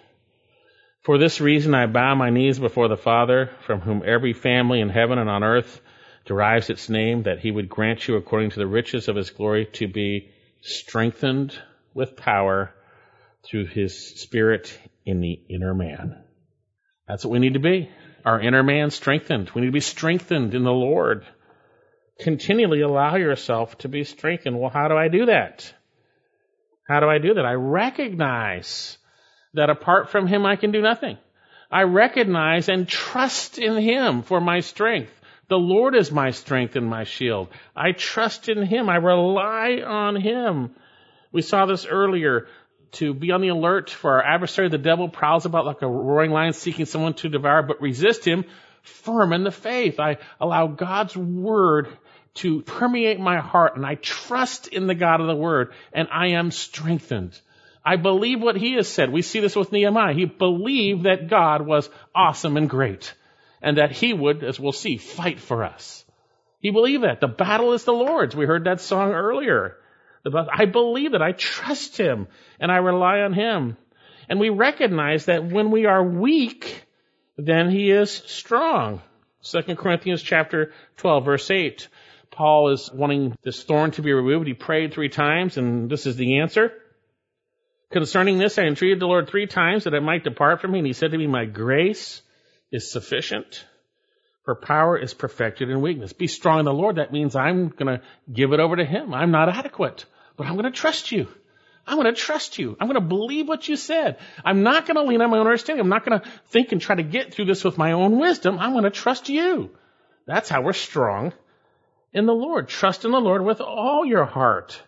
For 1.03 1.19
this 1.19 1.41
reason 1.41 1.75
I 1.75 1.87
bow 1.87 2.15
my 2.15 2.31
knees 2.31 2.59
before 2.59 2.89
the 2.89 2.97
Father, 2.97 3.51
from 3.67 3.81
whom 3.81 4.03
every 4.07 4.33
family 4.33 4.81
in 4.81 4.89
heaven 4.89 5.19
and 5.19 5.29
on 5.29 5.43
earth 5.43 5.81
derives 6.25 6.71
its 6.71 6.89
name, 6.89 7.25
that 7.25 7.41
he 7.41 7.51
would 7.51 7.69
grant 7.69 8.07
you, 8.09 8.17
according 8.17 8.51
to 8.51 8.59
the 8.59 8.67
riches 8.67 9.09
of 9.09 9.17
his 9.17 9.31
glory, 9.31 9.67
to 9.75 9.89
be 9.89 10.31
strengthened 10.63 11.59
with 11.93 12.17
power 12.17 12.73
through 13.45 13.67
his 13.67 14.19
spirit 14.19 14.79
in 15.05 15.21
the 15.21 15.41
inner 15.49 15.75
man. 15.75 16.23
That's 17.07 17.25
what 17.25 17.33
we 17.33 17.39
need 17.39 17.55
to 17.55 17.61
be. 17.61 17.91
Our 18.25 18.41
inner 18.41 18.63
man 18.63 18.91
strengthened. 18.91 19.51
We 19.55 19.61
need 19.61 19.69
to 19.69 19.73
be 19.73 19.81
strengthened 19.81 20.55
in 20.55 20.65
the 20.65 20.73
Lord. 20.73 21.25
Continually 22.21 22.81
allow 22.81 23.17
yourself 23.17 23.77
to 23.79 23.89
be 23.89 24.05
strengthened. 24.05 24.59
Well, 24.59 24.71
how 24.71 24.89
do 24.89 24.97
I 24.97 25.09
do 25.09 25.27
that? 25.27 25.73
How 26.89 27.01
do 27.01 27.09
I 27.09 27.19
do 27.19 27.35
that? 27.35 27.45
I 27.45 27.53
recognize 27.53 28.99
that 29.55 29.71
apart 29.71 30.11
from 30.11 30.27
him, 30.27 30.47
I 30.47 30.57
can 30.57 30.73
do 30.73 30.81
nothing. 30.81 31.19
I 31.71 31.83
recognize 31.83 32.69
and 32.69 32.89
trust 32.89 33.59
in 33.59 33.77
him 33.77 34.23
for 34.23 34.41
my 34.41 34.61
strength. 34.61 35.13
The 35.49 35.57
Lord 35.57 35.95
is 35.95 36.11
my 36.11 36.31
strength 36.31 36.77
and 36.77 36.87
my 36.87 37.05
shield. 37.05 37.49
I 37.77 37.93
trust 37.93 38.49
in 38.49 38.63
Him. 38.65 38.89
I 38.89 38.97
rely 38.97 39.83
on 39.87 40.17
Him. 40.17 40.75
We 41.33 41.43
saw 41.43 41.67
this 41.67 41.87
earlier. 41.87 42.47
To 42.95 43.13
be 43.13 43.33
on 43.33 43.41
the 43.41 43.49
alert 43.49 43.91
for 43.91 44.13
our 44.13 44.23
adversary, 44.23 44.69
the 44.69 44.79
devil 44.79 45.09
prowls 45.09 45.47
about 45.47 45.67
like 45.67 45.83
a 45.83 45.89
roaring 45.89 46.31
lion 46.31 46.53
seeking 46.53 46.87
someone 46.87 47.15
to 47.15 47.29
devour, 47.29 47.63
but 47.63 47.81
resist 47.81 48.25
him 48.25 48.45
firm 48.83 49.33
in 49.33 49.45
the 49.45 49.51
faith. 49.51 49.99
I 49.99 50.19
allow 50.41 50.69
God's 50.69 51.17
word 51.17 51.89
to 52.35 52.63
permeate 52.63 53.19
my 53.19 53.39
heart 53.39 53.77
and 53.77 53.87
I 53.87 53.95
trust 53.95 54.69
in 54.69 54.87
the 54.87 54.95
God 54.95 55.21
of 55.21 55.27
the 55.27 55.37
word 55.37 55.73
and 55.93 56.09
I 56.11 56.29
am 56.29 56.51
strengthened. 56.51 57.39
I 57.85 57.97
believe 57.97 58.41
what 58.41 58.57
he 58.57 58.75
has 58.75 58.89
said. 58.89 59.11
We 59.11 59.23
see 59.23 59.41
this 59.41 59.57
with 59.57 59.73
Nehemiah. 59.73 60.15
He 60.15 60.25
believed 60.25 61.05
that 61.05 61.29
God 61.29 61.63
was 61.63 61.89
awesome 62.15 62.57
and 62.57 62.69
great 62.69 63.15
and 63.63 63.79
that 63.79 63.93
he 63.93 64.13
would, 64.13 64.45
as 64.45 64.61
we'll 64.61 64.73
see, 64.73 64.99
fight 64.99 65.41
for 65.41 65.65
us. 65.65 66.05
He 66.61 66.71
believed 66.71 67.05
that. 67.05 67.21
The 67.21 67.29
battle 67.29 67.73
is 67.73 67.85
the 67.85 67.93
Lord's. 67.93 68.35
We 68.35 68.47
heard 68.47 68.65
that 68.65 68.81
song 68.81 69.13
earlier. 69.13 69.77
I 70.27 70.65
believe 70.65 71.15
it. 71.15 71.23
I 71.23 71.33
trust 71.33 71.97
him 71.97 72.29
and 72.59 72.73
I 72.73 72.77
rely 72.77 73.21
on 73.21 73.33
him. 73.33 73.77
And 74.29 74.41
we 74.41 74.49
recognize 74.49 75.27
that 75.27 75.45
when 75.45 75.71
we 75.71 75.85
are 75.87 76.03
weak, 76.03 76.85
then 77.37 77.71
he 77.71 77.91
is 77.91 78.11
strong. 78.11 79.03
2 79.43 79.77
Corinthians 79.77 80.23
chapter 80.23 80.73
12 80.97 81.25
verse 81.25 81.51
8. 81.51 81.89
Paul 82.31 82.71
is 82.73 82.91
wanting 82.93 83.37
this 83.45 83.63
thorn 83.63 83.91
to 83.93 84.03
be 84.03 84.13
removed. 84.13 84.47
He 84.47 84.55
prayed 84.55 84.95
three 84.95 85.11
times 85.11 85.59
and 85.59 85.91
this 85.91 86.07
is 86.07 86.17
the 86.17 86.39
answer. 86.39 86.73
Concerning 87.93 88.39
this, 88.39 88.59
I 88.59 88.63
entreated 88.63 89.01
the 89.01 89.07
Lord 89.07 89.29
three 89.29 89.47
times 89.47 89.85
that 89.85 89.95
it 89.95 90.03
might 90.03 90.25
depart 90.25 90.61
from 90.61 90.73
me. 90.73 90.79
And 90.79 90.87
he 90.87 90.95
said 90.95 91.13
to 91.13 91.19
me, 91.19 91.27
my 91.27 91.45
grace 91.45 92.23
is 92.73 92.91
sufficient. 92.91 93.65
For 94.45 94.55
power 94.55 94.99
is 94.99 95.15
perfected 95.15 95.71
in 95.71 95.81
weakness. 95.81 96.13
Be 96.13 96.27
strong 96.27 96.59
in 96.59 96.65
the 96.67 96.73
Lord. 96.73 96.97
That 96.97 97.13
means 97.13 97.35
I'm 97.35 97.69
going 97.69 97.99
to 97.99 98.03
give 98.31 98.53
it 98.53 98.61
over 98.61 98.77
to 98.77 98.85
Him. 98.85 99.15
I'm 99.15 99.31
not 99.31 99.49
adequate, 99.49 100.05
but 100.37 100.47
I'm 100.47 100.55
going 100.55 100.65
to 100.65 100.79
trust 100.79 101.13
you. 101.13 101.29
I'm 101.87 101.99
going 101.99 102.13
to 102.13 102.19
trust 102.19 102.59
you. 102.59 102.77
I'm 102.81 102.89
going 102.89 103.01
to 103.01 103.07
believe 103.07 103.47
what 103.47 103.69
you 103.69 103.77
said. 103.77 104.19
I'm 104.45 104.63
not 104.63 104.87
going 104.87 104.97
to 104.97 105.03
lean 105.03 105.21
on 105.21 105.31
my 105.31 105.39
own 105.39 105.47
understanding. 105.47 105.83
I'm 105.83 105.91
not 105.91 106.05
going 106.05 106.21
to 106.21 106.29
think 106.47 106.73
and 106.73 106.81
try 106.81 106.97
to 106.97 107.03
get 107.03 107.35
through 107.35 107.45
this 107.45 107.63
with 107.63 107.77
my 107.77 107.93
own 107.93 108.19
wisdom. 108.19 108.59
I'm 108.59 108.73
going 108.73 108.85
to 108.85 108.91
trust 108.91 109.29
you. 109.29 109.71
That's 110.27 110.49
how 110.49 110.63
we're 110.63 110.73
strong 110.73 111.33
in 112.13 112.27
the 112.27 112.33
Lord. 112.33 112.69
Trust 112.69 113.05
in 113.05 113.11
the 113.11 113.21
Lord 113.21 113.45
with 113.45 113.61
all 113.61 114.07
your 114.07 114.25
heart. 114.25 114.81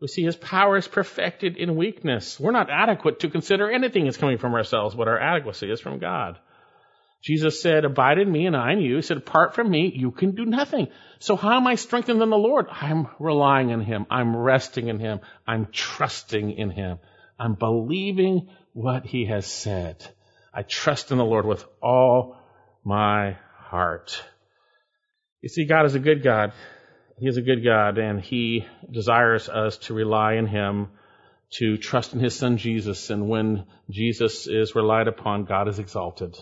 We 0.00 0.08
see 0.08 0.22
His 0.22 0.36
power 0.36 0.76
is 0.76 0.86
perfected 0.86 1.56
in 1.56 1.76
weakness. 1.76 2.38
We're 2.38 2.52
not 2.52 2.70
adequate 2.70 3.20
to 3.20 3.30
consider 3.30 3.70
anything 3.70 4.04
that's 4.04 4.16
coming 4.16 4.38
from 4.38 4.54
ourselves, 4.54 4.94
but 4.94 5.08
our 5.08 5.18
adequacy 5.18 5.70
is 5.70 5.80
from 5.80 5.98
God. 5.98 6.38
Jesus 7.22 7.60
said, 7.60 7.84
abide 7.84 8.18
in 8.18 8.30
me 8.30 8.46
and 8.46 8.56
I 8.56 8.72
in 8.72 8.80
you. 8.80 8.96
He 8.96 9.02
said, 9.02 9.16
apart 9.16 9.54
from 9.54 9.70
me, 9.70 9.92
you 9.94 10.12
can 10.12 10.34
do 10.34 10.44
nothing. 10.44 10.88
So 11.18 11.34
how 11.36 11.56
am 11.56 11.66
I 11.66 11.74
strengthened 11.74 12.22
in 12.22 12.30
the 12.30 12.36
Lord? 12.36 12.66
I'm 12.70 13.08
relying 13.18 13.72
on 13.72 13.80
Him. 13.80 14.06
I'm 14.08 14.36
resting 14.36 14.88
in 14.88 15.00
Him. 15.00 15.20
I'm 15.46 15.66
trusting 15.72 16.52
in 16.52 16.70
Him. 16.70 16.98
I'm 17.38 17.54
believing 17.54 18.50
what 18.72 19.04
He 19.04 19.26
has 19.26 19.46
said. 19.46 20.04
I 20.54 20.62
trust 20.62 21.10
in 21.10 21.18
the 21.18 21.24
Lord 21.24 21.44
with 21.44 21.64
all 21.82 22.36
my 22.84 23.36
heart. 23.56 24.22
You 25.42 25.48
see, 25.48 25.66
God 25.66 25.86
is 25.86 25.94
a 25.94 26.00
good 26.00 26.22
God. 26.22 26.52
He 27.18 27.26
is 27.26 27.36
a 27.36 27.42
good 27.42 27.64
God 27.64 27.98
and 27.98 28.20
He 28.20 28.64
desires 28.90 29.48
us 29.48 29.76
to 29.78 29.94
rely 29.94 30.36
on 30.36 30.46
Him, 30.46 30.88
to 31.54 31.76
trust 31.76 32.14
in 32.14 32.20
His 32.20 32.36
Son 32.36 32.58
Jesus. 32.58 33.10
And 33.10 33.28
when 33.28 33.66
Jesus 33.90 34.46
is 34.46 34.76
relied 34.76 35.08
upon, 35.08 35.44
God 35.44 35.66
is 35.66 35.80
exalted. 35.80 36.36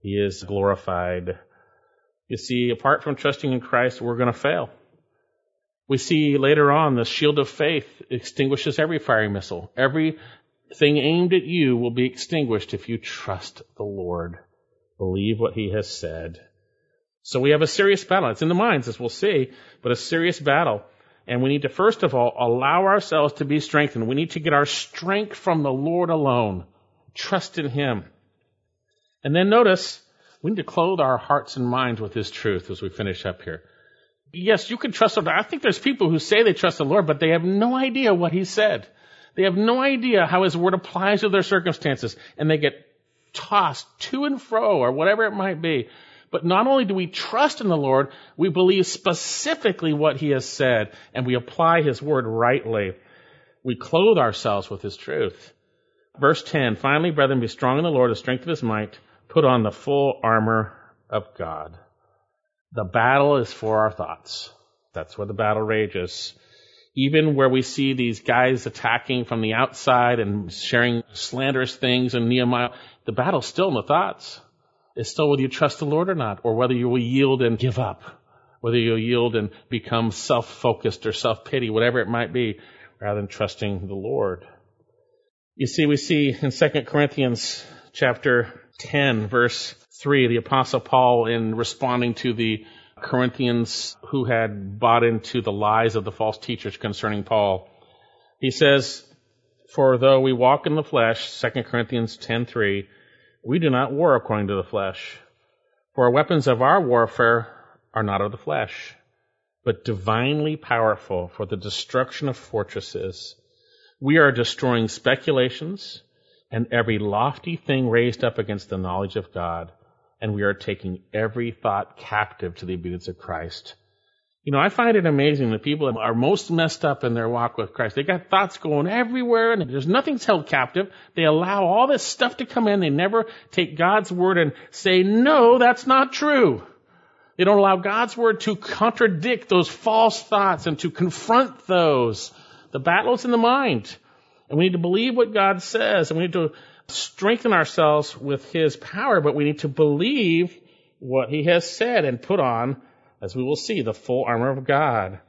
He 0.00 0.10
is 0.10 0.42
glorified. 0.42 1.38
You 2.28 2.36
see, 2.36 2.70
apart 2.70 3.02
from 3.02 3.16
trusting 3.16 3.52
in 3.52 3.60
Christ, 3.60 4.00
we're 4.00 4.16
going 4.16 4.32
to 4.32 4.38
fail. 4.38 4.70
We 5.88 5.96
see 5.96 6.36
later 6.36 6.70
on 6.70 6.94
the 6.94 7.04
shield 7.04 7.38
of 7.38 7.48
faith 7.48 7.86
extinguishes 8.10 8.78
every 8.78 8.98
fiery 8.98 9.28
missile. 9.28 9.72
Everything 9.76 10.18
aimed 10.98 11.32
at 11.32 11.44
you 11.44 11.76
will 11.76 11.90
be 11.90 12.04
extinguished 12.04 12.74
if 12.74 12.88
you 12.88 12.98
trust 12.98 13.62
the 13.76 13.84
Lord. 13.84 14.38
Believe 14.98 15.40
what 15.40 15.54
he 15.54 15.70
has 15.72 15.88
said. 15.88 16.40
So 17.22 17.40
we 17.40 17.50
have 17.50 17.62
a 17.62 17.66
serious 17.66 18.04
battle. 18.04 18.30
It's 18.30 18.42
in 18.42 18.48
the 18.48 18.54
minds, 18.54 18.88
as 18.88 19.00
we'll 19.00 19.08
see, 19.08 19.50
but 19.82 19.92
a 19.92 19.96
serious 19.96 20.38
battle. 20.38 20.82
And 21.26 21.42
we 21.42 21.48
need 21.48 21.62
to 21.62 21.68
first 21.68 22.02
of 22.02 22.14
all 22.14 22.34
allow 22.38 22.84
ourselves 22.84 23.34
to 23.34 23.44
be 23.44 23.60
strengthened. 23.60 24.08
We 24.08 24.14
need 24.14 24.30
to 24.32 24.40
get 24.40 24.52
our 24.52 24.66
strength 24.66 25.36
from 25.36 25.62
the 25.62 25.72
Lord 25.72 26.10
alone. 26.10 26.64
Trust 27.14 27.58
in 27.58 27.68
Him. 27.68 28.04
And 29.24 29.34
then 29.34 29.50
notice, 29.50 30.00
we 30.42 30.50
need 30.50 30.58
to 30.58 30.64
clothe 30.64 31.00
our 31.00 31.18
hearts 31.18 31.56
and 31.56 31.66
minds 31.66 32.00
with 32.00 32.14
His 32.14 32.30
truth 32.30 32.70
as 32.70 32.80
we 32.80 32.88
finish 32.88 33.26
up 33.26 33.42
here. 33.42 33.62
Yes, 34.32 34.70
you 34.70 34.76
can 34.76 34.92
trust 34.92 35.16
the 35.16 35.22
Lord. 35.22 35.36
I 35.38 35.42
think 35.42 35.62
there's 35.62 35.78
people 35.78 36.10
who 36.10 36.18
say 36.18 36.42
they 36.42 36.52
trust 36.52 36.78
the 36.78 36.84
Lord, 36.84 37.06
but 37.06 37.18
they 37.18 37.30
have 37.30 37.44
no 37.44 37.74
idea 37.74 38.14
what 38.14 38.32
He 38.32 38.44
said. 38.44 38.86
They 39.34 39.44
have 39.44 39.56
no 39.56 39.80
idea 39.80 40.26
how 40.26 40.44
His 40.44 40.56
Word 40.56 40.74
applies 40.74 41.22
to 41.22 41.28
their 41.28 41.42
circumstances, 41.42 42.16
and 42.36 42.50
they 42.50 42.58
get 42.58 42.86
tossed 43.32 43.86
to 44.00 44.24
and 44.24 44.40
fro, 44.40 44.78
or 44.78 44.92
whatever 44.92 45.24
it 45.24 45.32
might 45.32 45.60
be. 45.60 45.88
But 46.30 46.44
not 46.44 46.66
only 46.66 46.84
do 46.84 46.94
we 46.94 47.06
trust 47.06 47.60
in 47.60 47.68
the 47.68 47.76
Lord, 47.76 48.12
we 48.36 48.50
believe 48.50 48.86
specifically 48.86 49.94
what 49.94 50.18
He 50.18 50.30
has 50.30 50.46
said, 50.46 50.92
and 51.14 51.26
we 51.26 51.34
apply 51.34 51.82
His 51.82 52.02
Word 52.02 52.26
rightly. 52.26 52.92
We 53.64 53.76
clothe 53.76 54.18
ourselves 54.18 54.70
with 54.70 54.82
His 54.82 54.96
truth. 54.96 55.52
Verse 56.20 56.42
10, 56.42 56.76
finally, 56.76 57.10
brethren, 57.10 57.40
be 57.40 57.48
strong 57.48 57.78
in 57.78 57.84
the 57.84 57.90
Lord, 57.90 58.10
the 58.10 58.16
strength 58.16 58.42
of 58.42 58.48
His 58.48 58.62
might 58.62 58.98
put 59.38 59.44
on 59.44 59.62
the 59.62 59.70
full 59.70 60.18
armor 60.24 60.72
of 61.08 61.22
God. 61.38 61.78
The 62.72 62.82
battle 62.82 63.36
is 63.36 63.52
for 63.52 63.82
our 63.82 63.92
thoughts. 63.92 64.52
That's 64.94 65.16
where 65.16 65.28
the 65.28 65.32
battle 65.32 65.62
rages. 65.62 66.34
even 66.98 67.36
where 67.36 67.48
we 67.48 67.62
see 67.62 67.92
these 67.92 68.18
guys 68.18 68.66
attacking 68.66 69.24
from 69.24 69.40
the 69.40 69.54
outside 69.54 70.18
and 70.18 70.52
sharing 70.52 71.04
slanderous 71.12 71.76
things 71.76 72.16
in 72.16 72.28
Nehemiah, 72.28 72.70
the 73.04 73.12
battle's 73.12 73.46
still 73.46 73.68
in 73.68 73.74
the 73.74 73.84
thoughts. 73.84 74.40
It's 74.96 75.08
still 75.08 75.30
whether 75.30 75.42
you 75.42 75.48
trust 75.48 75.78
the 75.78 75.86
Lord 75.86 76.08
or 76.08 76.16
not, 76.16 76.40
or 76.42 76.56
whether 76.56 76.74
you 76.74 76.88
will 76.88 77.00
yield 77.00 77.40
and 77.40 77.56
give 77.56 77.78
up, 77.78 78.02
whether 78.60 78.76
you'll 78.76 78.98
yield 78.98 79.36
and 79.36 79.50
become 79.70 80.10
self-focused 80.10 81.06
or 81.06 81.12
self-pity, 81.12 81.70
whatever 81.70 82.00
it 82.00 82.08
might 82.08 82.32
be, 82.32 82.58
rather 83.00 83.20
than 83.20 83.28
trusting 83.28 83.86
the 83.86 83.94
Lord. 83.94 84.44
You 85.54 85.68
see, 85.68 85.86
we 85.86 85.96
see 85.96 86.34
in 86.42 86.50
2 86.50 86.68
Corinthians 86.84 87.64
chapter 87.92 88.60
10, 88.78 89.28
verse 89.28 89.74
3, 90.02 90.28
the 90.28 90.36
apostle 90.36 90.80
Paul 90.80 91.26
in 91.26 91.54
responding 91.54 92.14
to 92.14 92.32
the 92.32 92.64
Corinthians 93.00 93.96
who 94.08 94.24
had 94.24 94.78
bought 94.78 95.04
into 95.04 95.42
the 95.42 95.52
lies 95.52 95.96
of 95.96 96.04
the 96.04 96.12
false 96.12 96.38
teachers 96.38 96.76
concerning 96.76 97.24
Paul. 97.24 97.68
He 98.40 98.50
says, 98.50 99.04
For 99.74 99.98
though 99.98 100.20
we 100.20 100.32
walk 100.32 100.66
in 100.66 100.74
the 100.74 100.82
flesh, 100.82 101.40
2 101.40 101.64
Corinthians 101.64 102.16
10:3, 102.16 102.86
we 103.44 103.58
do 103.58 103.70
not 103.70 103.92
war 103.92 104.14
according 104.14 104.48
to 104.48 104.54
the 104.54 104.64
flesh. 104.64 105.18
For 105.94 106.04
our 106.04 106.10
weapons 106.10 106.46
of 106.46 106.62
our 106.62 106.80
warfare 106.80 107.48
are 107.92 108.02
not 108.02 108.20
of 108.20 108.30
the 108.30 108.38
flesh, 108.38 108.94
but 109.64 109.84
divinely 109.84 110.56
powerful 110.56 111.28
for 111.28 111.46
the 111.46 111.56
destruction 111.56 112.28
of 112.28 112.36
fortresses. 112.36 113.34
We 114.00 114.18
are 114.18 114.30
destroying 114.30 114.88
speculations 114.88 116.02
and 116.50 116.66
every 116.72 116.98
lofty 116.98 117.56
thing 117.56 117.88
raised 117.88 118.24
up 118.24 118.38
against 118.38 118.68
the 118.68 118.78
knowledge 118.78 119.16
of 119.16 119.32
God 119.32 119.72
and 120.20 120.34
we 120.34 120.42
are 120.42 120.54
taking 120.54 121.00
every 121.12 121.52
thought 121.52 121.96
captive 121.96 122.56
to 122.56 122.66
the 122.66 122.74
obedience 122.74 123.08
of 123.08 123.18
Christ. 123.18 123.74
You 124.42 124.52
know, 124.52 124.58
I 124.58 124.70
find 124.70 124.96
it 124.96 125.04
amazing 125.04 125.50
that 125.50 125.62
people 125.62 125.98
are 125.98 126.14
most 126.14 126.50
messed 126.50 126.84
up 126.84 127.04
in 127.04 127.12
their 127.12 127.28
walk 127.28 127.58
with 127.58 127.74
Christ. 127.74 127.94
They 127.94 128.02
got 128.02 128.30
thoughts 128.30 128.56
going 128.56 128.86
everywhere 128.86 129.52
and 129.52 129.68
there's 129.68 129.86
nothing's 129.86 130.24
held 130.24 130.46
captive. 130.46 130.90
They 131.14 131.24
allow 131.24 131.64
all 131.64 131.86
this 131.86 132.02
stuff 132.02 132.38
to 132.38 132.46
come 132.46 132.66
in. 132.66 132.80
They 132.80 132.88
never 132.88 133.26
take 133.50 133.76
God's 133.76 134.10
word 134.10 134.38
and 134.38 134.52
say, 134.70 135.02
no, 135.02 135.58
that's 135.58 135.86
not 135.86 136.12
true. 136.12 136.62
They 137.36 137.44
don't 137.44 137.58
allow 137.58 137.76
God's 137.76 138.16
word 138.16 138.40
to 138.40 138.56
contradict 138.56 139.48
those 139.48 139.68
false 139.68 140.22
thoughts 140.22 140.66
and 140.66 140.78
to 140.80 140.90
confront 140.90 141.66
those. 141.66 142.32
The 142.72 142.80
battle 142.80 143.14
is 143.14 143.24
in 143.24 143.30
the 143.30 143.36
mind. 143.36 143.96
And 144.48 144.58
we 144.58 144.64
need 144.64 144.72
to 144.72 144.78
believe 144.78 145.16
what 145.16 145.34
God 145.34 145.62
says 145.62 146.10
and 146.10 146.18
we 146.18 146.26
need 146.26 146.32
to 146.32 146.52
strengthen 146.88 147.52
ourselves 147.52 148.16
with 148.16 148.50
His 148.52 148.76
power, 148.76 149.20
but 149.20 149.34
we 149.34 149.44
need 149.44 149.60
to 149.60 149.68
believe 149.68 150.56
what 150.98 151.28
He 151.28 151.44
has 151.44 151.70
said 151.70 152.04
and 152.04 152.20
put 152.20 152.40
on, 152.40 152.80
as 153.20 153.36
we 153.36 153.42
will 153.42 153.56
see, 153.56 153.82
the 153.82 153.94
full 153.94 154.24
armor 154.24 154.50
of 154.50 154.64
God. 154.64 155.20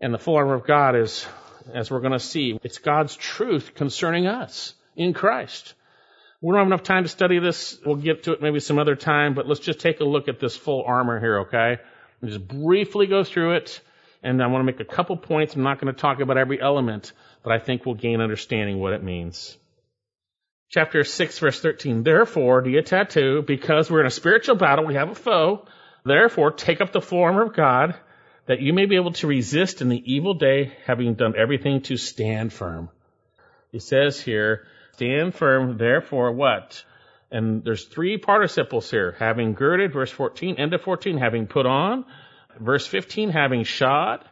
And 0.00 0.12
the 0.12 0.18
full 0.18 0.36
armor 0.36 0.54
of 0.54 0.66
God 0.66 0.96
is, 0.96 1.26
as 1.72 1.90
we're 1.90 2.00
going 2.00 2.12
to 2.12 2.18
see, 2.18 2.58
it's 2.62 2.78
God's 2.78 3.14
truth 3.16 3.74
concerning 3.74 4.26
us 4.26 4.74
in 4.96 5.12
Christ. 5.12 5.74
We 6.40 6.50
don't 6.50 6.58
have 6.58 6.66
enough 6.66 6.82
time 6.82 7.04
to 7.04 7.08
study 7.08 7.38
this. 7.38 7.78
We'll 7.86 7.96
get 7.96 8.24
to 8.24 8.32
it 8.32 8.42
maybe 8.42 8.60
some 8.60 8.78
other 8.78 8.96
time, 8.96 9.34
but 9.34 9.46
let's 9.46 9.60
just 9.60 9.80
take 9.80 10.00
a 10.00 10.04
look 10.04 10.28
at 10.28 10.40
this 10.40 10.56
full 10.56 10.84
armor 10.86 11.18
here, 11.18 11.40
okay? 11.40 11.78
Just 12.22 12.46
briefly 12.46 13.06
go 13.06 13.24
through 13.24 13.56
it, 13.56 13.80
and 14.22 14.42
I 14.42 14.46
want 14.48 14.60
to 14.60 14.66
make 14.66 14.80
a 14.80 14.84
couple 14.84 15.16
points. 15.16 15.54
I'm 15.54 15.62
not 15.62 15.80
going 15.80 15.94
to 15.94 15.98
talk 15.98 16.20
about 16.20 16.36
every 16.36 16.60
element, 16.60 17.12
but 17.44 17.52
I 17.52 17.60
think 17.60 17.86
we'll 17.86 17.94
gain 17.94 18.20
understanding 18.20 18.80
what 18.80 18.94
it 18.94 19.04
means 19.04 19.56
chapter 20.74 21.04
6, 21.04 21.38
verse 21.38 21.60
13. 21.60 22.02
Therefore, 22.02 22.60
dia 22.60 22.82
touto, 22.82 23.46
because 23.46 23.88
we're 23.88 24.00
in 24.00 24.06
a 24.06 24.10
spiritual 24.10 24.56
battle, 24.56 24.84
we 24.84 24.94
have 24.94 25.10
a 25.10 25.14
foe. 25.14 25.66
Therefore, 26.04 26.50
take 26.50 26.80
up 26.80 26.90
the 26.90 27.16
armor 27.16 27.42
of 27.42 27.54
God, 27.54 27.94
that 28.46 28.60
you 28.60 28.72
may 28.72 28.86
be 28.86 28.96
able 28.96 29.12
to 29.12 29.28
resist 29.28 29.80
in 29.82 29.88
the 29.88 30.02
evil 30.12 30.34
day, 30.34 30.72
having 30.84 31.14
done 31.14 31.34
everything 31.38 31.82
to 31.82 31.96
stand 31.96 32.52
firm. 32.52 32.90
He 33.70 33.78
says 33.78 34.20
here, 34.20 34.66
stand 34.94 35.36
firm, 35.36 35.78
therefore 35.78 36.32
what? 36.32 36.84
And 37.30 37.62
there's 37.62 37.84
three 37.84 38.18
participles 38.18 38.90
here. 38.90 39.14
Having 39.20 39.54
girded, 39.54 39.92
verse 39.92 40.10
14, 40.10 40.56
end 40.56 40.74
of 40.74 40.82
14, 40.82 41.18
having 41.18 41.46
put 41.46 41.66
on. 41.66 42.04
Verse 42.58 42.86
15, 42.86 43.30
having 43.30 43.62
shod. 43.62 44.24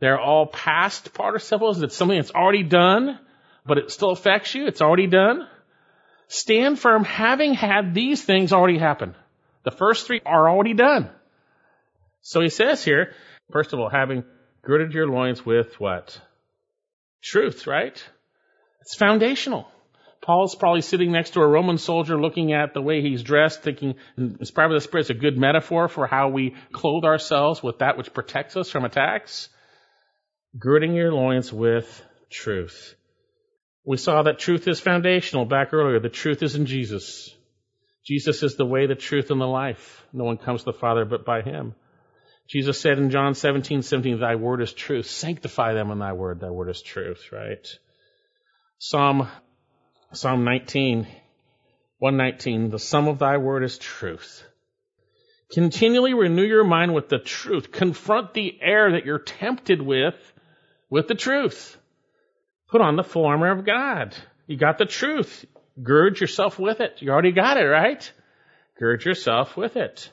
They're 0.00 0.20
all 0.20 0.46
past 0.46 1.12
participles. 1.14 1.82
It's 1.82 1.96
something 1.96 2.18
that's 2.18 2.30
already 2.30 2.62
done, 2.62 3.18
but 3.66 3.78
it 3.78 3.90
still 3.90 4.10
affects 4.10 4.54
you. 4.54 4.66
It's 4.66 4.82
already 4.82 5.06
done. 5.06 5.46
Stand 6.28 6.78
firm 6.78 7.04
having 7.04 7.54
had 7.54 7.94
these 7.94 8.22
things 8.22 8.52
already 8.52 8.78
happen. 8.78 9.14
The 9.64 9.70
first 9.70 10.06
three 10.06 10.20
are 10.24 10.48
already 10.48 10.74
done. 10.74 11.10
So 12.20 12.40
he 12.40 12.48
says 12.48 12.84
here, 12.84 13.14
first 13.50 13.72
of 13.72 13.80
all, 13.80 13.88
having 13.88 14.24
girded 14.62 14.92
your 14.92 15.06
loins 15.06 15.44
with 15.44 15.80
what? 15.80 16.20
Truth, 17.22 17.66
right? 17.66 18.02
It's 18.82 18.94
foundational. 18.94 19.66
Paul's 20.20 20.54
probably 20.54 20.82
sitting 20.82 21.10
next 21.10 21.30
to 21.30 21.40
a 21.40 21.46
Roman 21.48 21.78
soldier 21.78 22.20
looking 22.20 22.52
at 22.52 22.74
the 22.74 22.82
way 22.82 23.00
he's 23.00 23.22
dressed, 23.22 23.62
thinking, 23.62 23.94
inspired 24.16 24.68
by 24.68 24.74
the 24.74 24.80
Spirit, 24.80 25.02
it's 25.02 25.10
a 25.10 25.14
good 25.14 25.38
metaphor 25.38 25.88
for 25.88 26.06
how 26.06 26.28
we 26.28 26.54
clothe 26.72 27.04
ourselves 27.04 27.62
with 27.62 27.78
that 27.78 27.96
which 27.96 28.12
protects 28.12 28.56
us 28.56 28.70
from 28.70 28.84
attacks. 28.84 29.48
Girding 30.56 30.94
your 30.94 31.12
loins 31.12 31.52
with 31.52 32.04
truth. 32.30 32.94
We 33.84 33.96
saw 33.96 34.22
that 34.22 34.38
truth 34.38 34.68
is 34.68 34.80
foundational 34.80 35.44
back 35.44 35.72
earlier. 35.72 36.00
The 36.00 36.08
truth 36.08 36.42
is 36.42 36.54
in 36.54 36.66
Jesus. 36.66 37.34
Jesus 38.04 38.42
is 38.42 38.56
the 38.56 38.66
way, 38.66 38.86
the 38.86 38.94
truth, 38.94 39.30
and 39.30 39.40
the 39.40 39.46
life. 39.46 40.04
No 40.12 40.24
one 40.24 40.38
comes 40.38 40.60
to 40.60 40.72
the 40.72 40.78
Father 40.78 41.04
but 41.04 41.24
by 41.24 41.42
Him. 41.42 41.74
Jesus 42.48 42.80
said 42.80 42.98
in 42.98 43.10
John 43.10 43.34
17, 43.34 43.82
17, 43.82 44.20
Thy 44.20 44.36
word 44.36 44.62
is 44.62 44.72
truth. 44.72 45.06
Sanctify 45.06 45.74
them 45.74 45.90
in 45.90 45.98
Thy 45.98 46.14
word. 46.14 46.40
Thy 46.40 46.50
word 46.50 46.70
is 46.70 46.80
truth, 46.80 47.30
right? 47.30 47.66
Psalm, 48.78 49.28
Psalm 50.12 50.44
19, 50.44 51.06
119, 51.98 52.70
The 52.70 52.78
sum 52.78 53.08
of 53.08 53.18
Thy 53.18 53.36
word 53.36 53.64
is 53.64 53.76
truth. 53.76 54.42
Continually 55.52 56.14
renew 56.14 56.44
your 56.44 56.64
mind 56.64 56.94
with 56.94 57.08
the 57.08 57.18
truth. 57.18 57.72
Confront 57.72 58.32
the 58.32 58.58
error 58.62 58.92
that 58.92 59.04
you're 59.04 59.18
tempted 59.18 59.82
with, 59.82 60.14
with 60.90 61.08
the 61.08 61.14
truth. 61.14 61.76
Put 62.68 62.80
on 62.80 62.96
the 62.96 63.04
full 63.04 63.30
of 63.30 63.64
God. 63.64 64.14
You 64.46 64.56
got 64.56 64.78
the 64.78 64.84
truth. 64.84 65.44
Gird 65.82 66.20
yourself 66.20 66.58
with 66.58 66.80
it. 66.80 66.96
You 67.00 67.10
already 67.10 67.32
got 67.32 67.56
it, 67.56 67.64
right? 67.64 68.10
Gird 68.78 69.04
yourself 69.04 69.56
with 69.56 69.76
it. 69.76 70.10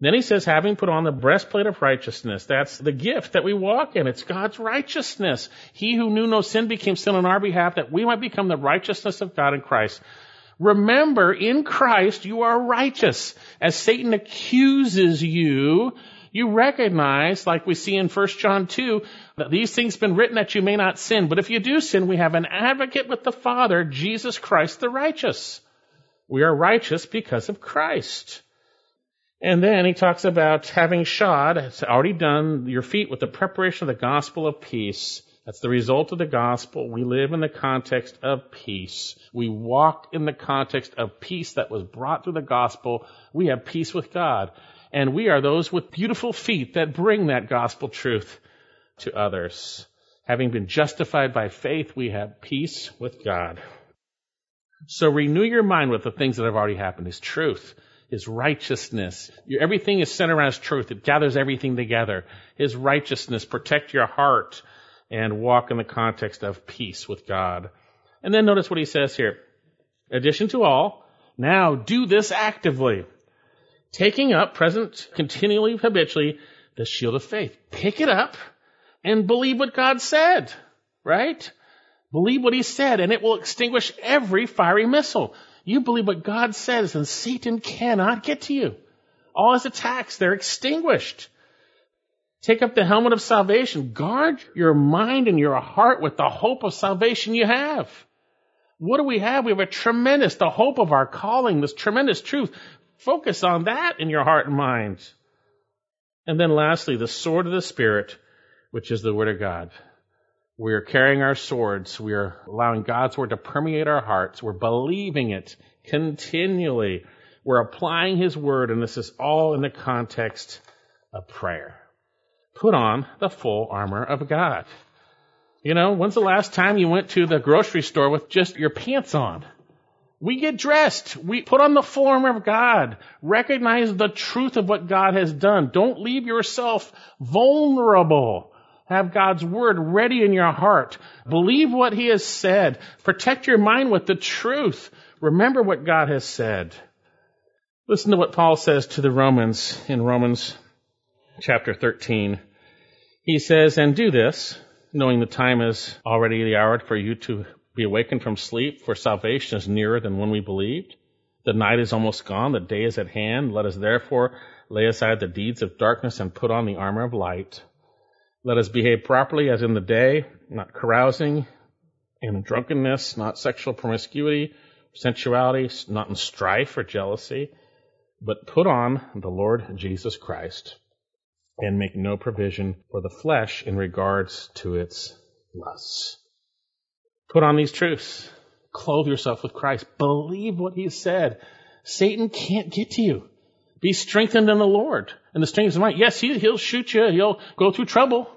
Then 0.00 0.12
he 0.12 0.22
says, 0.22 0.44
having 0.44 0.76
put 0.76 0.88
on 0.88 1.04
the 1.04 1.12
breastplate 1.12 1.66
of 1.66 1.80
righteousness. 1.80 2.44
That's 2.44 2.76
the 2.76 2.92
gift 2.92 3.32
that 3.32 3.44
we 3.44 3.54
walk 3.54 3.96
in. 3.96 4.06
It's 4.06 4.22
God's 4.22 4.58
righteousness. 4.58 5.48
He 5.72 5.96
who 5.96 6.10
knew 6.10 6.26
no 6.26 6.42
sin 6.42 6.68
became 6.68 6.96
sin 6.96 7.14
on 7.14 7.24
our 7.24 7.40
behalf 7.40 7.76
that 7.76 7.90
we 7.90 8.04
might 8.04 8.20
become 8.20 8.48
the 8.48 8.56
righteousness 8.56 9.20
of 9.20 9.34
God 9.34 9.54
in 9.54 9.62
Christ. 9.62 10.02
Remember, 10.58 11.32
in 11.32 11.64
Christ 11.64 12.24
you 12.24 12.42
are 12.42 12.60
righteous. 12.60 13.34
As 13.60 13.76
Satan 13.76 14.12
accuses 14.12 15.22
you 15.22 15.94
you 16.34 16.50
recognize, 16.50 17.46
like 17.46 17.64
we 17.64 17.76
see 17.76 17.94
in 17.94 18.08
1 18.08 18.26
John 18.26 18.66
2, 18.66 19.02
that 19.36 19.52
these 19.52 19.72
things 19.72 19.94
have 19.94 20.00
been 20.00 20.16
written 20.16 20.34
that 20.34 20.56
you 20.56 20.62
may 20.62 20.74
not 20.74 20.98
sin. 20.98 21.28
But 21.28 21.38
if 21.38 21.48
you 21.48 21.60
do 21.60 21.80
sin, 21.80 22.08
we 22.08 22.16
have 22.16 22.34
an 22.34 22.44
advocate 22.44 23.08
with 23.08 23.22
the 23.22 23.30
Father, 23.30 23.84
Jesus 23.84 24.36
Christ 24.36 24.80
the 24.80 24.90
righteous. 24.90 25.60
We 26.26 26.42
are 26.42 26.52
righteous 26.52 27.06
because 27.06 27.48
of 27.48 27.60
Christ. 27.60 28.42
And 29.40 29.62
then 29.62 29.84
he 29.84 29.92
talks 29.92 30.24
about 30.24 30.66
having 30.66 31.04
shod, 31.04 31.56
it's 31.56 31.84
already 31.84 32.12
done, 32.12 32.66
your 32.66 32.82
feet 32.82 33.10
with 33.10 33.20
the 33.20 33.28
preparation 33.28 33.88
of 33.88 33.94
the 33.94 34.00
gospel 34.00 34.48
of 34.48 34.60
peace. 34.60 35.22
That's 35.46 35.60
the 35.60 35.68
result 35.68 36.10
of 36.10 36.18
the 36.18 36.26
gospel. 36.26 36.90
We 36.90 37.04
live 37.04 37.32
in 37.32 37.40
the 37.40 37.48
context 37.48 38.18
of 38.24 38.50
peace. 38.50 39.14
We 39.32 39.48
walk 39.48 40.08
in 40.12 40.24
the 40.24 40.32
context 40.32 40.94
of 40.96 41.20
peace 41.20 41.52
that 41.52 41.70
was 41.70 41.84
brought 41.84 42.24
through 42.24 42.32
the 42.32 42.42
gospel. 42.42 43.06
We 43.32 43.46
have 43.48 43.66
peace 43.66 43.94
with 43.94 44.12
God. 44.12 44.50
And 44.94 45.12
we 45.12 45.28
are 45.28 45.40
those 45.40 45.72
with 45.72 45.90
beautiful 45.90 46.32
feet 46.32 46.74
that 46.74 46.94
bring 46.94 47.26
that 47.26 47.48
gospel 47.48 47.88
truth 47.88 48.38
to 48.98 49.12
others. 49.12 49.88
Having 50.22 50.52
been 50.52 50.68
justified 50.68 51.34
by 51.34 51.48
faith, 51.48 51.96
we 51.96 52.10
have 52.10 52.40
peace 52.40 52.92
with 53.00 53.24
God. 53.24 53.60
So 54.86 55.10
renew 55.10 55.42
your 55.42 55.64
mind 55.64 55.90
with 55.90 56.04
the 56.04 56.12
things 56.12 56.36
that 56.36 56.44
have 56.44 56.54
already 56.54 56.76
happened. 56.76 57.08
His 57.08 57.18
truth, 57.18 57.74
His 58.08 58.28
righteousness. 58.28 59.32
Everything 59.60 59.98
is 59.98 60.14
centered 60.14 60.36
around 60.36 60.52
His 60.52 60.58
truth. 60.58 60.92
It 60.92 61.02
gathers 61.02 61.36
everything 61.36 61.74
together. 61.74 62.24
His 62.56 62.76
righteousness. 62.76 63.44
Protect 63.44 63.92
your 63.92 64.06
heart 64.06 64.62
and 65.10 65.40
walk 65.40 65.72
in 65.72 65.76
the 65.76 65.82
context 65.82 66.44
of 66.44 66.68
peace 66.68 67.08
with 67.08 67.26
God. 67.26 67.70
And 68.22 68.32
then 68.32 68.46
notice 68.46 68.70
what 68.70 68.78
He 68.78 68.84
says 68.84 69.16
here. 69.16 69.38
Addition 70.12 70.46
to 70.48 70.62
all, 70.62 71.04
now 71.36 71.74
do 71.74 72.06
this 72.06 72.30
actively 72.30 73.06
taking 73.94 74.32
up, 74.32 74.54
present 74.54 75.08
continually, 75.14 75.76
habitually, 75.76 76.38
the 76.76 76.84
shield 76.84 77.14
of 77.14 77.22
faith. 77.22 77.56
Pick 77.70 78.00
it 78.00 78.08
up 78.08 78.36
and 79.04 79.26
believe 79.26 79.58
what 79.58 79.74
God 79.74 80.00
said, 80.00 80.52
right? 81.04 81.50
Believe 82.10 82.42
what 82.42 82.54
He 82.54 82.62
said, 82.62 83.00
and 83.00 83.12
it 83.12 83.22
will 83.22 83.36
extinguish 83.36 83.92
every 84.02 84.46
fiery 84.46 84.86
missile. 84.86 85.34
You 85.64 85.80
believe 85.80 86.06
what 86.06 86.24
God 86.24 86.54
says, 86.54 86.94
and 86.94 87.06
Satan 87.06 87.60
cannot 87.60 88.24
get 88.24 88.42
to 88.42 88.54
you. 88.54 88.74
All 89.34 89.54
his 89.54 89.64
attacks, 89.64 90.18
they're 90.18 90.34
extinguished. 90.34 91.28
Take 92.42 92.62
up 92.62 92.74
the 92.74 92.84
helmet 92.84 93.12
of 93.12 93.22
salvation. 93.22 93.92
Guard 93.92 94.38
your 94.54 94.74
mind 94.74 95.28
and 95.28 95.38
your 95.38 95.58
heart 95.60 96.02
with 96.02 96.16
the 96.16 96.28
hope 96.28 96.62
of 96.62 96.74
salvation 96.74 97.34
you 97.34 97.46
have. 97.46 97.88
What 98.78 98.98
do 98.98 99.04
we 99.04 99.20
have? 99.20 99.44
We 99.44 99.52
have 99.52 99.60
a 99.60 99.66
tremendous, 99.66 100.34
the 100.34 100.50
hope 100.50 100.78
of 100.78 100.92
our 100.92 101.06
calling, 101.06 101.60
this 101.60 101.72
tremendous 101.72 102.20
truth. 102.20 102.52
Focus 102.98 103.44
on 103.44 103.64
that 103.64 104.00
in 104.00 104.10
your 104.10 104.24
heart 104.24 104.46
and 104.46 104.56
mind. 104.56 104.98
And 106.26 106.38
then 106.40 106.54
lastly, 106.54 106.96
the 106.96 107.08
sword 107.08 107.46
of 107.46 107.52
the 107.52 107.62
Spirit, 107.62 108.16
which 108.70 108.90
is 108.90 109.02
the 109.02 109.14
Word 109.14 109.28
of 109.28 109.38
God. 109.38 109.70
We 110.56 110.72
are 110.72 110.80
carrying 110.80 111.20
our 111.20 111.34
swords. 111.34 111.98
We 111.98 112.12
are 112.12 112.36
allowing 112.46 112.82
God's 112.82 113.18
Word 113.18 113.30
to 113.30 113.36
permeate 113.36 113.88
our 113.88 114.04
hearts. 114.04 114.42
We're 114.42 114.52
believing 114.52 115.30
it 115.30 115.56
continually. 115.84 117.04
We're 117.44 117.60
applying 117.60 118.16
His 118.16 118.36
Word, 118.36 118.70
and 118.70 118.82
this 118.82 118.96
is 118.96 119.10
all 119.18 119.54
in 119.54 119.60
the 119.60 119.70
context 119.70 120.60
of 121.12 121.28
prayer. 121.28 121.80
Put 122.54 122.74
on 122.74 123.06
the 123.18 123.28
full 123.28 123.68
armor 123.70 124.02
of 124.02 124.28
God. 124.28 124.64
You 125.62 125.74
know, 125.74 125.92
when's 125.92 126.14
the 126.14 126.20
last 126.20 126.54
time 126.54 126.78
you 126.78 126.88
went 126.88 127.10
to 127.10 127.26
the 127.26 127.38
grocery 127.38 127.82
store 127.82 128.10
with 128.10 128.28
just 128.28 128.56
your 128.56 128.70
pants 128.70 129.14
on? 129.14 129.44
We 130.24 130.40
get 130.40 130.56
dressed. 130.56 131.18
We 131.18 131.42
put 131.42 131.60
on 131.60 131.74
the 131.74 131.82
form 131.82 132.24
of 132.24 132.46
God. 132.46 132.96
Recognize 133.20 133.94
the 133.94 134.08
truth 134.08 134.56
of 134.56 134.66
what 134.66 134.86
God 134.86 135.12
has 135.12 135.30
done. 135.30 135.68
Don't 135.70 136.00
leave 136.00 136.26
yourself 136.26 136.90
vulnerable. 137.20 138.50
Have 138.86 139.12
God's 139.12 139.44
word 139.44 139.76
ready 139.78 140.24
in 140.24 140.32
your 140.32 140.50
heart. 140.50 140.96
Believe 141.28 141.70
what 141.70 141.92
He 141.92 142.06
has 142.06 142.24
said. 142.24 142.78
Protect 143.02 143.46
your 143.46 143.58
mind 143.58 143.90
with 143.90 144.06
the 144.06 144.14
truth. 144.14 144.90
Remember 145.20 145.62
what 145.62 145.84
God 145.84 146.08
has 146.08 146.24
said. 146.24 146.74
Listen 147.86 148.12
to 148.12 148.16
what 148.16 148.32
Paul 148.32 148.56
says 148.56 148.86
to 148.86 149.02
the 149.02 149.10
Romans 149.10 149.78
in 149.88 150.00
Romans 150.00 150.56
chapter 151.42 151.74
13. 151.74 152.40
He 153.24 153.38
says, 153.38 153.76
And 153.76 153.94
do 153.94 154.10
this, 154.10 154.58
knowing 154.90 155.20
the 155.20 155.26
time 155.26 155.60
is 155.60 155.98
already 156.06 156.44
the 156.44 156.56
hour 156.56 156.78
for 156.78 156.96
you 156.96 157.14
to 157.16 157.44
be 157.74 157.84
awakened 157.84 158.22
from 158.22 158.36
sleep, 158.36 158.82
for 158.82 158.94
salvation 158.94 159.58
is 159.58 159.68
nearer 159.68 160.00
than 160.00 160.18
when 160.18 160.30
we 160.30 160.40
believed. 160.40 160.96
The 161.44 161.52
night 161.52 161.78
is 161.78 161.92
almost 161.92 162.24
gone, 162.24 162.52
the 162.52 162.60
day 162.60 162.84
is 162.84 162.98
at 162.98 163.08
hand. 163.08 163.52
Let 163.52 163.66
us 163.66 163.76
therefore 163.76 164.38
lay 164.70 164.86
aside 164.86 165.20
the 165.20 165.28
deeds 165.28 165.62
of 165.62 165.78
darkness 165.78 166.20
and 166.20 166.34
put 166.34 166.50
on 166.50 166.66
the 166.66 166.76
armor 166.76 167.04
of 167.04 167.12
light. 167.12 167.62
Let 168.44 168.58
us 168.58 168.68
behave 168.68 169.04
properly 169.04 169.50
as 169.50 169.62
in 169.62 169.74
the 169.74 169.80
day, 169.80 170.26
not 170.48 170.72
carousing 170.72 171.46
in 172.22 172.42
drunkenness, 172.42 173.16
not 173.16 173.38
sexual 173.38 173.74
promiscuity, 173.74 174.54
sensuality, 174.94 175.68
not 175.88 176.08
in 176.08 176.14
strife 176.14 176.76
or 176.76 176.84
jealousy, 176.84 177.50
but 178.22 178.46
put 178.46 178.66
on 178.66 179.00
the 179.14 179.28
Lord 179.28 179.76
Jesus 179.76 180.16
Christ 180.16 180.76
and 181.58 181.78
make 181.78 181.94
no 181.94 182.16
provision 182.16 182.76
for 182.90 183.00
the 183.00 183.10
flesh 183.10 183.62
in 183.66 183.76
regards 183.76 184.48
to 184.54 184.76
its 184.76 185.14
lusts. 185.54 186.23
Put 187.34 187.42
on 187.42 187.56
these 187.56 187.72
truths. 187.72 188.30
Clothe 188.70 189.08
yourself 189.08 189.42
with 189.42 189.52
Christ. 189.52 189.86
Believe 189.98 190.56
what 190.56 190.74
he 190.74 190.88
said. 190.88 191.40
Satan 191.82 192.28
can't 192.28 192.70
get 192.70 192.92
to 192.92 193.02
you. 193.02 193.28
Be 193.80 193.92
strengthened 193.92 194.48
in 194.48 194.58
the 194.58 194.66
Lord 194.66 195.12
and 195.34 195.42
the 195.42 195.48
strength 195.48 195.74
of 195.74 195.80
might. 195.80 195.98
Yes, 195.98 196.20
he, 196.20 196.38
he'll 196.38 196.58
shoot 196.58 196.94
you. 196.94 197.10
He'll 197.10 197.40
go 197.56 197.72
through 197.72 197.86
trouble, 197.86 198.30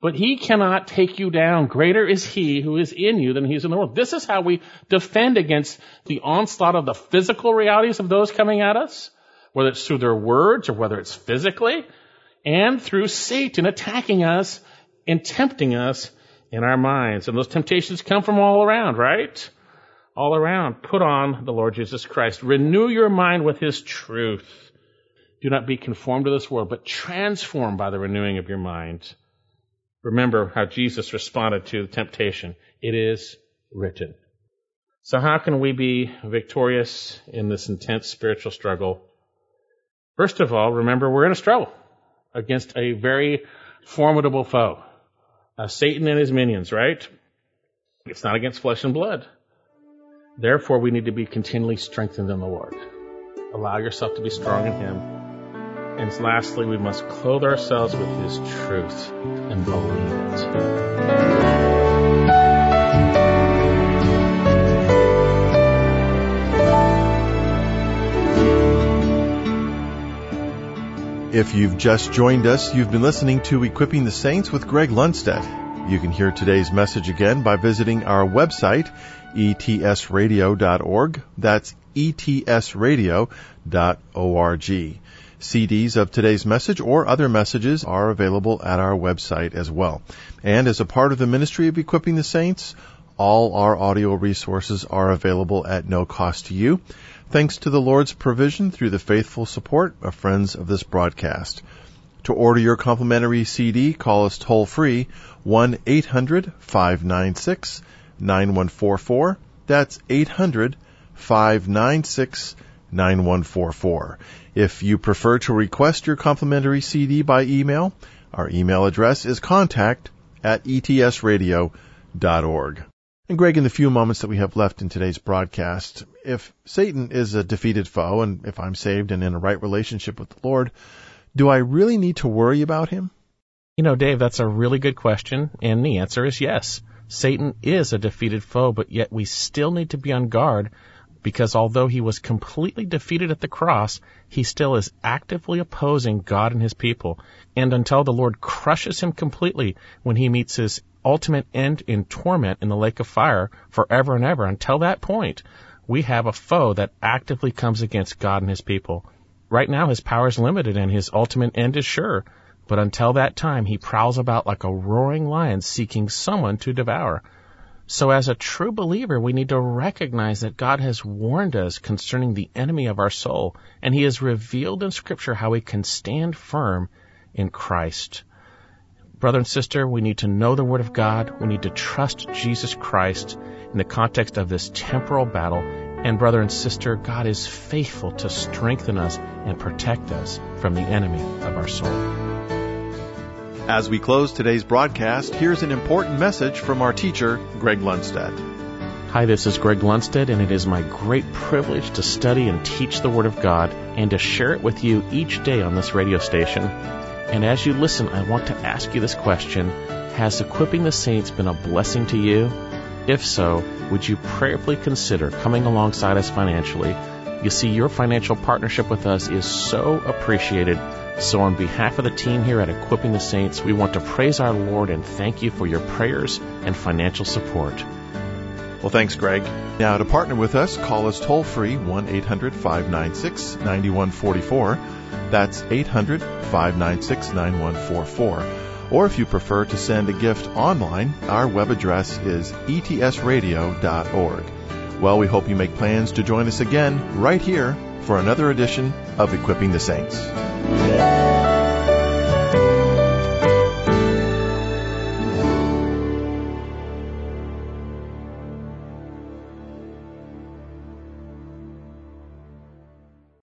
but 0.00 0.14
he 0.14 0.36
cannot 0.36 0.86
take 0.86 1.18
you 1.18 1.28
down. 1.28 1.66
Greater 1.66 2.06
is 2.06 2.24
he 2.24 2.60
who 2.60 2.76
is 2.76 2.92
in 2.92 3.18
you 3.18 3.32
than 3.32 3.44
he 3.44 3.56
is 3.56 3.64
in 3.64 3.72
the 3.72 3.76
world. 3.76 3.96
This 3.96 4.12
is 4.12 4.24
how 4.24 4.42
we 4.42 4.62
defend 4.88 5.38
against 5.38 5.80
the 6.04 6.20
onslaught 6.22 6.76
of 6.76 6.86
the 6.86 6.94
physical 6.94 7.52
realities 7.52 7.98
of 7.98 8.08
those 8.08 8.30
coming 8.30 8.60
at 8.60 8.76
us, 8.76 9.10
whether 9.54 9.70
it's 9.70 9.84
through 9.84 9.98
their 9.98 10.14
words 10.14 10.68
or 10.68 10.74
whether 10.74 11.00
it's 11.00 11.14
physically 11.14 11.84
and 12.44 12.80
through 12.80 13.08
Satan 13.08 13.66
attacking 13.66 14.22
us 14.22 14.60
and 15.04 15.24
tempting 15.24 15.74
us 15.74 16.12
in 16.56 16.64
our 16.64 16.78
minds. 16.78 17.28
And 17.28 17.36
those 17.36 17.48
temptations 17.48 18.00
come 18.00 18.22
from 18.22 18.38
all 18.38 18.64
around, 18.64 18.96
right? 18.96 19.50
All 20.16 20.34
around. 20.34 20.82
Put 20.82 21.02
on 21.02 21.44
the 21.44 21.52
Lord 21.52 21.74
Jesus 21.74 22.06
Christ. 22.06 22.42
Renew 22.42 22.88
your 22.88 23.10
mind 23.10 23.44
with 23.44 23.58
His 23.58 23.82
truth. 23.82 24.48
Do 25.42 25.50
not 25.50 25.66
be 25.66 25.76
conformed 25.76 26.24
to 26.24 26.30
this 26.30 26.50
world, 26.50 26.70
but 26.70 26.86
transformed 26.86 27.76
by 27.76 27.90
the 27.90 27.98
renewing 27.98 28.38
of 28.38 28.48
your 28.48 28.56
mind. 28.56 29.14
Remember 30.02 30.50
how 30.54 30.64
Jesus 30.64 31.12
responded 31.12 31.66
to 31.66 31.82
the 31.82 31.92
temptation. 31.92 32.56
It 32.80 32.94
is 32.94 33.36
written. 33.70 34.14
So 35.02 35.20
how 35.20 35.36
can 35.36 35.60
we 35.60 35.72
be 35.72 36.10
victorious 36.24 37.20
in 37.28 37.50
this 37.50 37.68
intense 37.68 38.06
spiritual 38.06 38.50
struggle? 38.50 39.02
First 40.16 40.40
of 40.40 40.54
all, 40.54 40.72
remember 40.72 41.10
we're 41.10 41.26
in 41.26 41.32
a 41.32 41.36
struggle 41.36 41.70
against 42.34 42.74
a 42.78 42.92
very 42.92 43.42
formidable 43.84 44.44
foe. 44.44 44.82
Uh, 45.58 45.68
Satan 45.68 46.06
and 46.06 46.18
his 46.18 46.30
minions, 46.30 46.70
right? 46.70 47.06
It's 48.04 48.22
not 48.22 48.36
against 48.36 48.60
flesh 48.60 48.84
and 48.84 48.92
blood. 48.92 49.26
Therefore, 50.36 50.78
we 50.78 50.90
need 50.90 51.06
to 51.06 51.12
be 51.12 51.24
continually 51.24 51.76
strengthened 51.76 52.30
in 52.30 52.40
the 52.40 52.46
Lord. 52.46 52.74
Allow 53.54 53.78
yourself 53.78 54.16
to 54.16 54.22
be 54.22 54.28
strong 54.28 54.66
in 54.66 54.72
Him. 54.74 54.96
And 55.98 56.12
lastly, 56.20 56.66
we 56.66 56.76
must 56.76 57.08
clothe 57.08 57.42
ourselves 57.42 57.96
with 57.96 58.22
His 58.22 58.36
truth 58.66 59.10
and 59.12 59.64
believe 59.64 60.12
it. 60.12 61.55
If 71.36 71.54
you've 71.54 71.76
just 71.76 72.12
joined 72.12 72.46
us, 72.46 72.74
you've 72.74 72.90
been 72.90 73.02
listening 73.02 73.42
to 73.42 73.62
Equipping 73.62 74.06
the 74.06 74.10
Saints 74.10 74.50
with 74.50 74.66
Greg 74.66 74.88
Lundstedt. 74.88 75.90
You 75.90 75.98
can 75.98 76.10
hear 76.10 76.32
today's 76.32 76.72
message 76.72 77.10
again 77.10 77.42
by 77.42 77.56
visiting 77.56 78.04
our 78.04 78.24
website, 78.26 78.90
etsradio.org. 79.34 81.22
That's 81.36 81.74
etsradio.org. 81.94 83.28
CDs 85.38 85.96
of 85.98 86.10
today's 86.10 86.46
message 86.46 86.80
or 86.80 87.06
other 87.06 87.28
messages 87.28 87.84
are 87.84 88.08
available 88.08 88.62
at 88.64 88.80
our 88.80 88.94
website 88.94 89.54
as 89.54 89.70
well. 89.70 90.00
And 90.42 90.66
as 90.66 90.80
a 90.80 90.86
part 90.86 91.12
of 91.12 91.18
the 91.18 91.26
ministry 91.26 91.68
of 91.68 91.76
Equipping 91.76 92.14
the 92.14 92.24
Saints, 92.24 92.74
all 93.18 93.54
our 93.56 93.76
audio 93.76 94.14
resources 94.14 94.86
are 94.86 95.10
available 95.10 95.66
at 95.66 95.86
no 95.86 96.06
cost 96.06 96.46
to 96.46 96.54
you 96.54 96.80
thanks 97.30 97.58
to 97.58 97.70
the 97.70 97.80
Lord's 97.80 98.12
provision 98.12 98.70
through 98.70 98.90
the 98.90 98.98
faithful 98.98 99.46
support 99.46 99.94
of 100.02 100.14
friends 100.14 100.54
of 100.54 100.66
this 100.66 100.82
broadcast. 100.82 101.62
To 102.24 102.32
order 102.32 102.60
your 102.60 102.76
complimentary 102.76 103.44
CD, 103.44 103.92
call 103.92 104.26
us 104.26 104.38
toll 104.38 104.66
free 104.66 105.08
1 105.44 105.78
800 105.86 106.52
596 106.58 107.82
9144. 108.18 109.38
That's 109.66 109.98
800 110.08 110.76
596 111.14 112.56
9144. 112.90 114.18
If 114.54 114.82
you 114.82 114.98
prefer 114.98 115.38
to 115.40 115.52
request 115.52 116.06
your 116.06 116.16
complimentary 116.16 116.80
CD 116.80 117.22
by 117.22 117.42
email, 117.42 117.92
our 118.32 118.50
email 118.50 118.86
address 118.86 119.24
is 119.26 119.38
contact 119.40 120.10
at 120.42 120.64
etsradio.org. 120.64 121.70
And 123.28 123.36
Greg, 123.36 123.56
in 123.56 123.64
the 123.64 123.70
few 123.70 123.90
moments 123.90 124.20
that 124.20 124.28
we 124.28 124.36
have 124.36 124.54
left 124.54 124.82
in 124.82 124.88
today's 124.88 125.18
broadcast, 125.18 126.04
if 126.24 126.52
Satan 126.64 127.10
is 127.10 127.34
a 127.34 127.42
defeated 127.42 127.88
foe, 127.88 128.22
and 128.22 128.46
if 128.46 128.60
I'm 128.60 128.76
saved 128.76 129.10
and 129.10 129.24
in 129.24 129.34
a 129.34 129.38
right 129.38 129.60
relationship 129.60 130.20
with 130.20 130.28
the 130.28 130.46
Lord, 130.46 130.70
do 131.34 131.48
I 131.48 131.56
really 131.56 131.98
need 131.98 132.16
to 132.18 132.28
worry 132.28 132.62
about 132.62 132.88
him? 132.88 133.10
You 133.76 133.82
know, 133.82 133.96
Dave, 133.96 134.20
that's 134.20 134.38
a 134.38 134.46
really 134.46 134.78
good 134.78 134.94
question, 134.94 135.50
and 135.60 135.84
the 135.84 135.98
answer 135.98 136.24
is 136.24 136.40
yes. 136.40 136.82
Satan 137.08 137.54
is 137.62 137.92
a 137.92 137.98
defeated 137.98 138.44
foe, 138.44 138.70
but 138.70 138.92
yet 138.92 139.12
we 139.12 139.24
still 139.24 139.72
need 139.72 139.90
to 139.90 139.98
be 139.98 140.12
on 140.12 140.28
guard 140.28 140.70
because 141.26 141.56
although 141.56 141.88
he 141.88 142.00
was 142.00 142.20
completely 142.20 142.84
defeated 142.84 143.32
at 143.32 143.40
the 143.40 143.48
cross, 143.48 144.00
he 144.28 144.44
still 144.44 144.76
is 144.76 144.92
actively 145.02 145.58
opposing 145.58 146.20
God 146.20 146.52
and 146.52 146.62
his 146.62 146.72
people. 146.72 147.18
And 147.56 147.72
until 147.72 148.04
the 148.04 148.12
Lord 148.12 148.40
crushes 148.40 149.00
him 149.00 149.10
completely 149.10 149.74
when 150.04 150.14
he 150.14 150.28
meets 150.28 150.54
his 150.54 150.82
ultimate 151.04 151.48
end 151.52 151.82
in 151.88 152.04
torment 152.04 152.60
in 152.62 152.68
the 152.68 152.76
lake 152.76 153.00
of 153.00 153.08
fire 153.08 153.50
forever 153.70 154.14
and 154.14 154.24
ever. 154.24 154.44
Until 154.44 154.78
that 154.78 155.00
point, 155.00 155.42
we 155.88 156.02
have 156.02 156.26
a 156.26 156.32
foe 156.32 156.74
that 156.74 156.92
actively 157.02 157.50
comes 157.50 157.82
against 157.82 158.20
God 158.20 158.42
and 158.42 158.48
his 158.48 158.60
people. 158.60 159.04
Right 159.50 159.68
now, 159.68 159.88
his 159.88 159.98
power 159.98 160.28
is 160.28 160.38
limited 160.38 160.76
and 160.76 160.92
his 160.92 161.10
ultimate 161.12 161.58
end 161.58 161.76
is 161.76 161.84
sure. 161.84 162.24
But 162.68 162.78
until 162.78 163.14
that 163.14 163.34
time, 163.34 163.64
he 163.64 163.78
prowls 163.78 164.18
about 164.18 164.46
like 164.46 164.62
a 164.62 164.72
roaring 164.72 165.26
lion 165.26 165.60
seeking 165.60 166.08
someone 166.08 166.58
to 166.58 166.72
devour. 166.72 167.24
So 167.88 168.10
as 168.10 168.28
a 168.28 168.34
true 168.34 168.72
believer, 168.72 169.20
we 169.20 169.32
need 169.32 169.50
to 169.50 169.60
recognize 169.60 170.40
that 170.40 170.56
God 170.56 170.80
has 170.80 171.04
warned 171.04 171.54
us 171.54 171.78
concerning 171.78 172.34
the 172.34 172.50
enemy 172.54 172.86
of 172.86 172.98
our 172.98 173.10
soul, 173.10 173.54
and 173.80 173.94
he 173.94 174.02
has 174.02 174.20
revealed 174.20 174.82
in 174.82 174.90
scripture 174.90 175.34
how 175.34 175.50
we 175.50 175.60
can 175.60 175.84
stand 175.84 176.34
firm 176.34 176.88
in 177.32 177.48
Christ. 177.48 178.24
Brother 179.18 179.38
and 179.38 179.46
sister, 179.46 179.86
we 179.86 180.00
need 180.00 180.18
to 180.18 180.28
know 180.28 180.56
the 180.56 180.64
Word 180.64 180.80
of 180.80 180.92
God. 180.92 181.40
We 181.40 181.46
need 181.46 181.62
to 181.62 181.70
trust 181.70 182.28
Jesus 182.32 182.74
Christ 182.74 183.38
in 183.70 183.78
the 183.78 183.84
context 183.84 184.36
of 184.36 184.48
this 184.48 184.70
temporal 184.74 185.24
battle. 185.24 185.60
And 185.60 186.18
brother 186.18 186.40
and 186.40 186.50
sister, 186.52 186.96
God 186.96 187.26
is 187.26 187.46
faithful 187.46 188.12
to 188.12 188.28
strengthen 188.28 188.98
us 188.98 189.16
and 189.16 189.58
protect 189.58 190.10
us 190.10 190.40
from 190.56 190.74
the 190.74 190.82
enemy 190.82 191.22
of 191.22 191.56
our 191.56 191.68
soul. 191.68 192.25
As 193.68 193.90
we 193.90 193.98
close 193.98 194.30
today's 194.30 194.62
broadcast, 194.62 195.34
here's 195.34 195.64
an 195.64 195.72
important 195.72 196.20
message 196.20 196.60
from 196.60 196.82
our 196.82 196.92
teacher, 196.92 197.40
Greg 197.58 197.80
Lundstedt. 197.80 199.10
Hi, 199.10 199.24
this 199.24 199.44
is 199.44 199.58
Greg 199.58 199.80
Lundstedt, 199.80 200.28
and 200.28 200.40
it 200.40 200.52
is 200.52 200.68
my 200.68 200.82
great 200.82 201.32
privilege 201.32 201.90
to 201.94 202.02
study 202.04 202.48
and 202.48 202.64
teach 202.64 203.00
the 203.00 203.10
Word 203.10 203.26
of 203.26 203.40
God 203.40 203.72
and 203.72 204.12
to 204.12 204.18
share 204.18 204.52
it 204.52 204.62
with 204.62 204.84
you 204.84 205.02
each 205.10 205.42
day 205.42 205.62
on 205.62 205.74
this 205.74 205.94
radio 205.94 206.18
station. 206.18 206.62
And 206.62 207.44
as 207.44 207.66
you 207.66 207.74
listen, 207.74 208.08
I 208.08 208.22
want 208.22 208.46
to 208.46 208.56
ask 208.56 208.94
you 208.94 209.00
this 209.00 209.16
question 209.16 209.68
Has 210.14 210.40
equipping 210.40 210.84
the 210.84 210.92
saints 210.92 211.32
been 211.32 211.48
a 211.48 211.52
blessing 211.52 212.06
to 212.06 212.16
you? 212.16 212.52
If 213.08 213.26
so, 213.26 213.64
would 213.90 214.06
you 214.06 214.16
prayerfully 214.16 214.76
consider 214.76 215.32
coming 215.32 215.66
alongside 215.66 216.18
us 216.18 216.30
financially? 216.30 216.94
You 217.42 217.50
see, 217.50 217.68
your 217.68 217.88
financial 217.88 218.36
partnership 218.36 218.90
with 218.90 219.06
us 219.06 219.28
is 219.28 219.44
so 219.44 219.98
appreciated 220.00 220.78
so, 221.18 221.40
on 221.40 221.54
behalf 221.54 221.98
of 221.98 222.04
the 222.04 222.10
team 222.10 222.44
here 222.44 222.60
at 222.60 222.68
Equipping 222.68 223.12
the 223.12 223.20
Saints, 223.20 223.62
we 223.62 223.72
want 223.72 223.94
to 223.94 224.00
praise 224.00 224.38
our 224.38 224.52
Lord 224.52 224.90
and 224.90 225.02
thank 225.02 225.40
you 225.40 225.50
for 225.50 225.66
your 225.66 225.80
prayers 225.80 226.38
and 226.62 226.76
financial 226.76 227.24
support. 227.24 227.82
Well, 228.82 228.90
thanks, 228.90 229.14
Greg. 229.14 229.42
Now, 229.78 229.96
to 229.96 230.04
partner 230.04 230.34
with 230.34 230.54
us, 230.54 230.76
call 230.76 231.08
us 231.08 231.18
toll 231.18 231.42
free 231.42 231.78
1 231.78 232.08
800 232.08 232.54
596 232.54 233.56
9144. 233.56 234.78
That's 235.30 235.62
800 235.62 236.20
596 236.20 237.32
9144. 237.32 238.46
Or 238.90 239.06
if 239.06 239.18
you 239.18 239.24
prefer 239.24 239.64
to 239.64 239.76
send 239.78 240.10
a 240.10 240.12
gift 240.12 240.46
online, 240.48 241.14
our 241.28 241.48
web 241.48 241.70
address 241.70 242.18
is 242.18 242.52
etsradio.org. 242.52 244.44
Well, 245.00 245.18
we 245.18 245.26
hope 245.26 245.48
you 245.48 245.56
make 245.56 245.74
plans 245.74 246.12
to 246.12 246.22
join 246.22 246.46
us 246.48 246.60
again 246.60 247.20
right 247.20 247.40
here 247.40 247.76
for 248.02 248.18
another 248.18 248.50
edition 248.50 248.92
of 249.18 249.34
Equipping 249.34 249.72
the 249.72 249.80
Saints. 249.80 250.16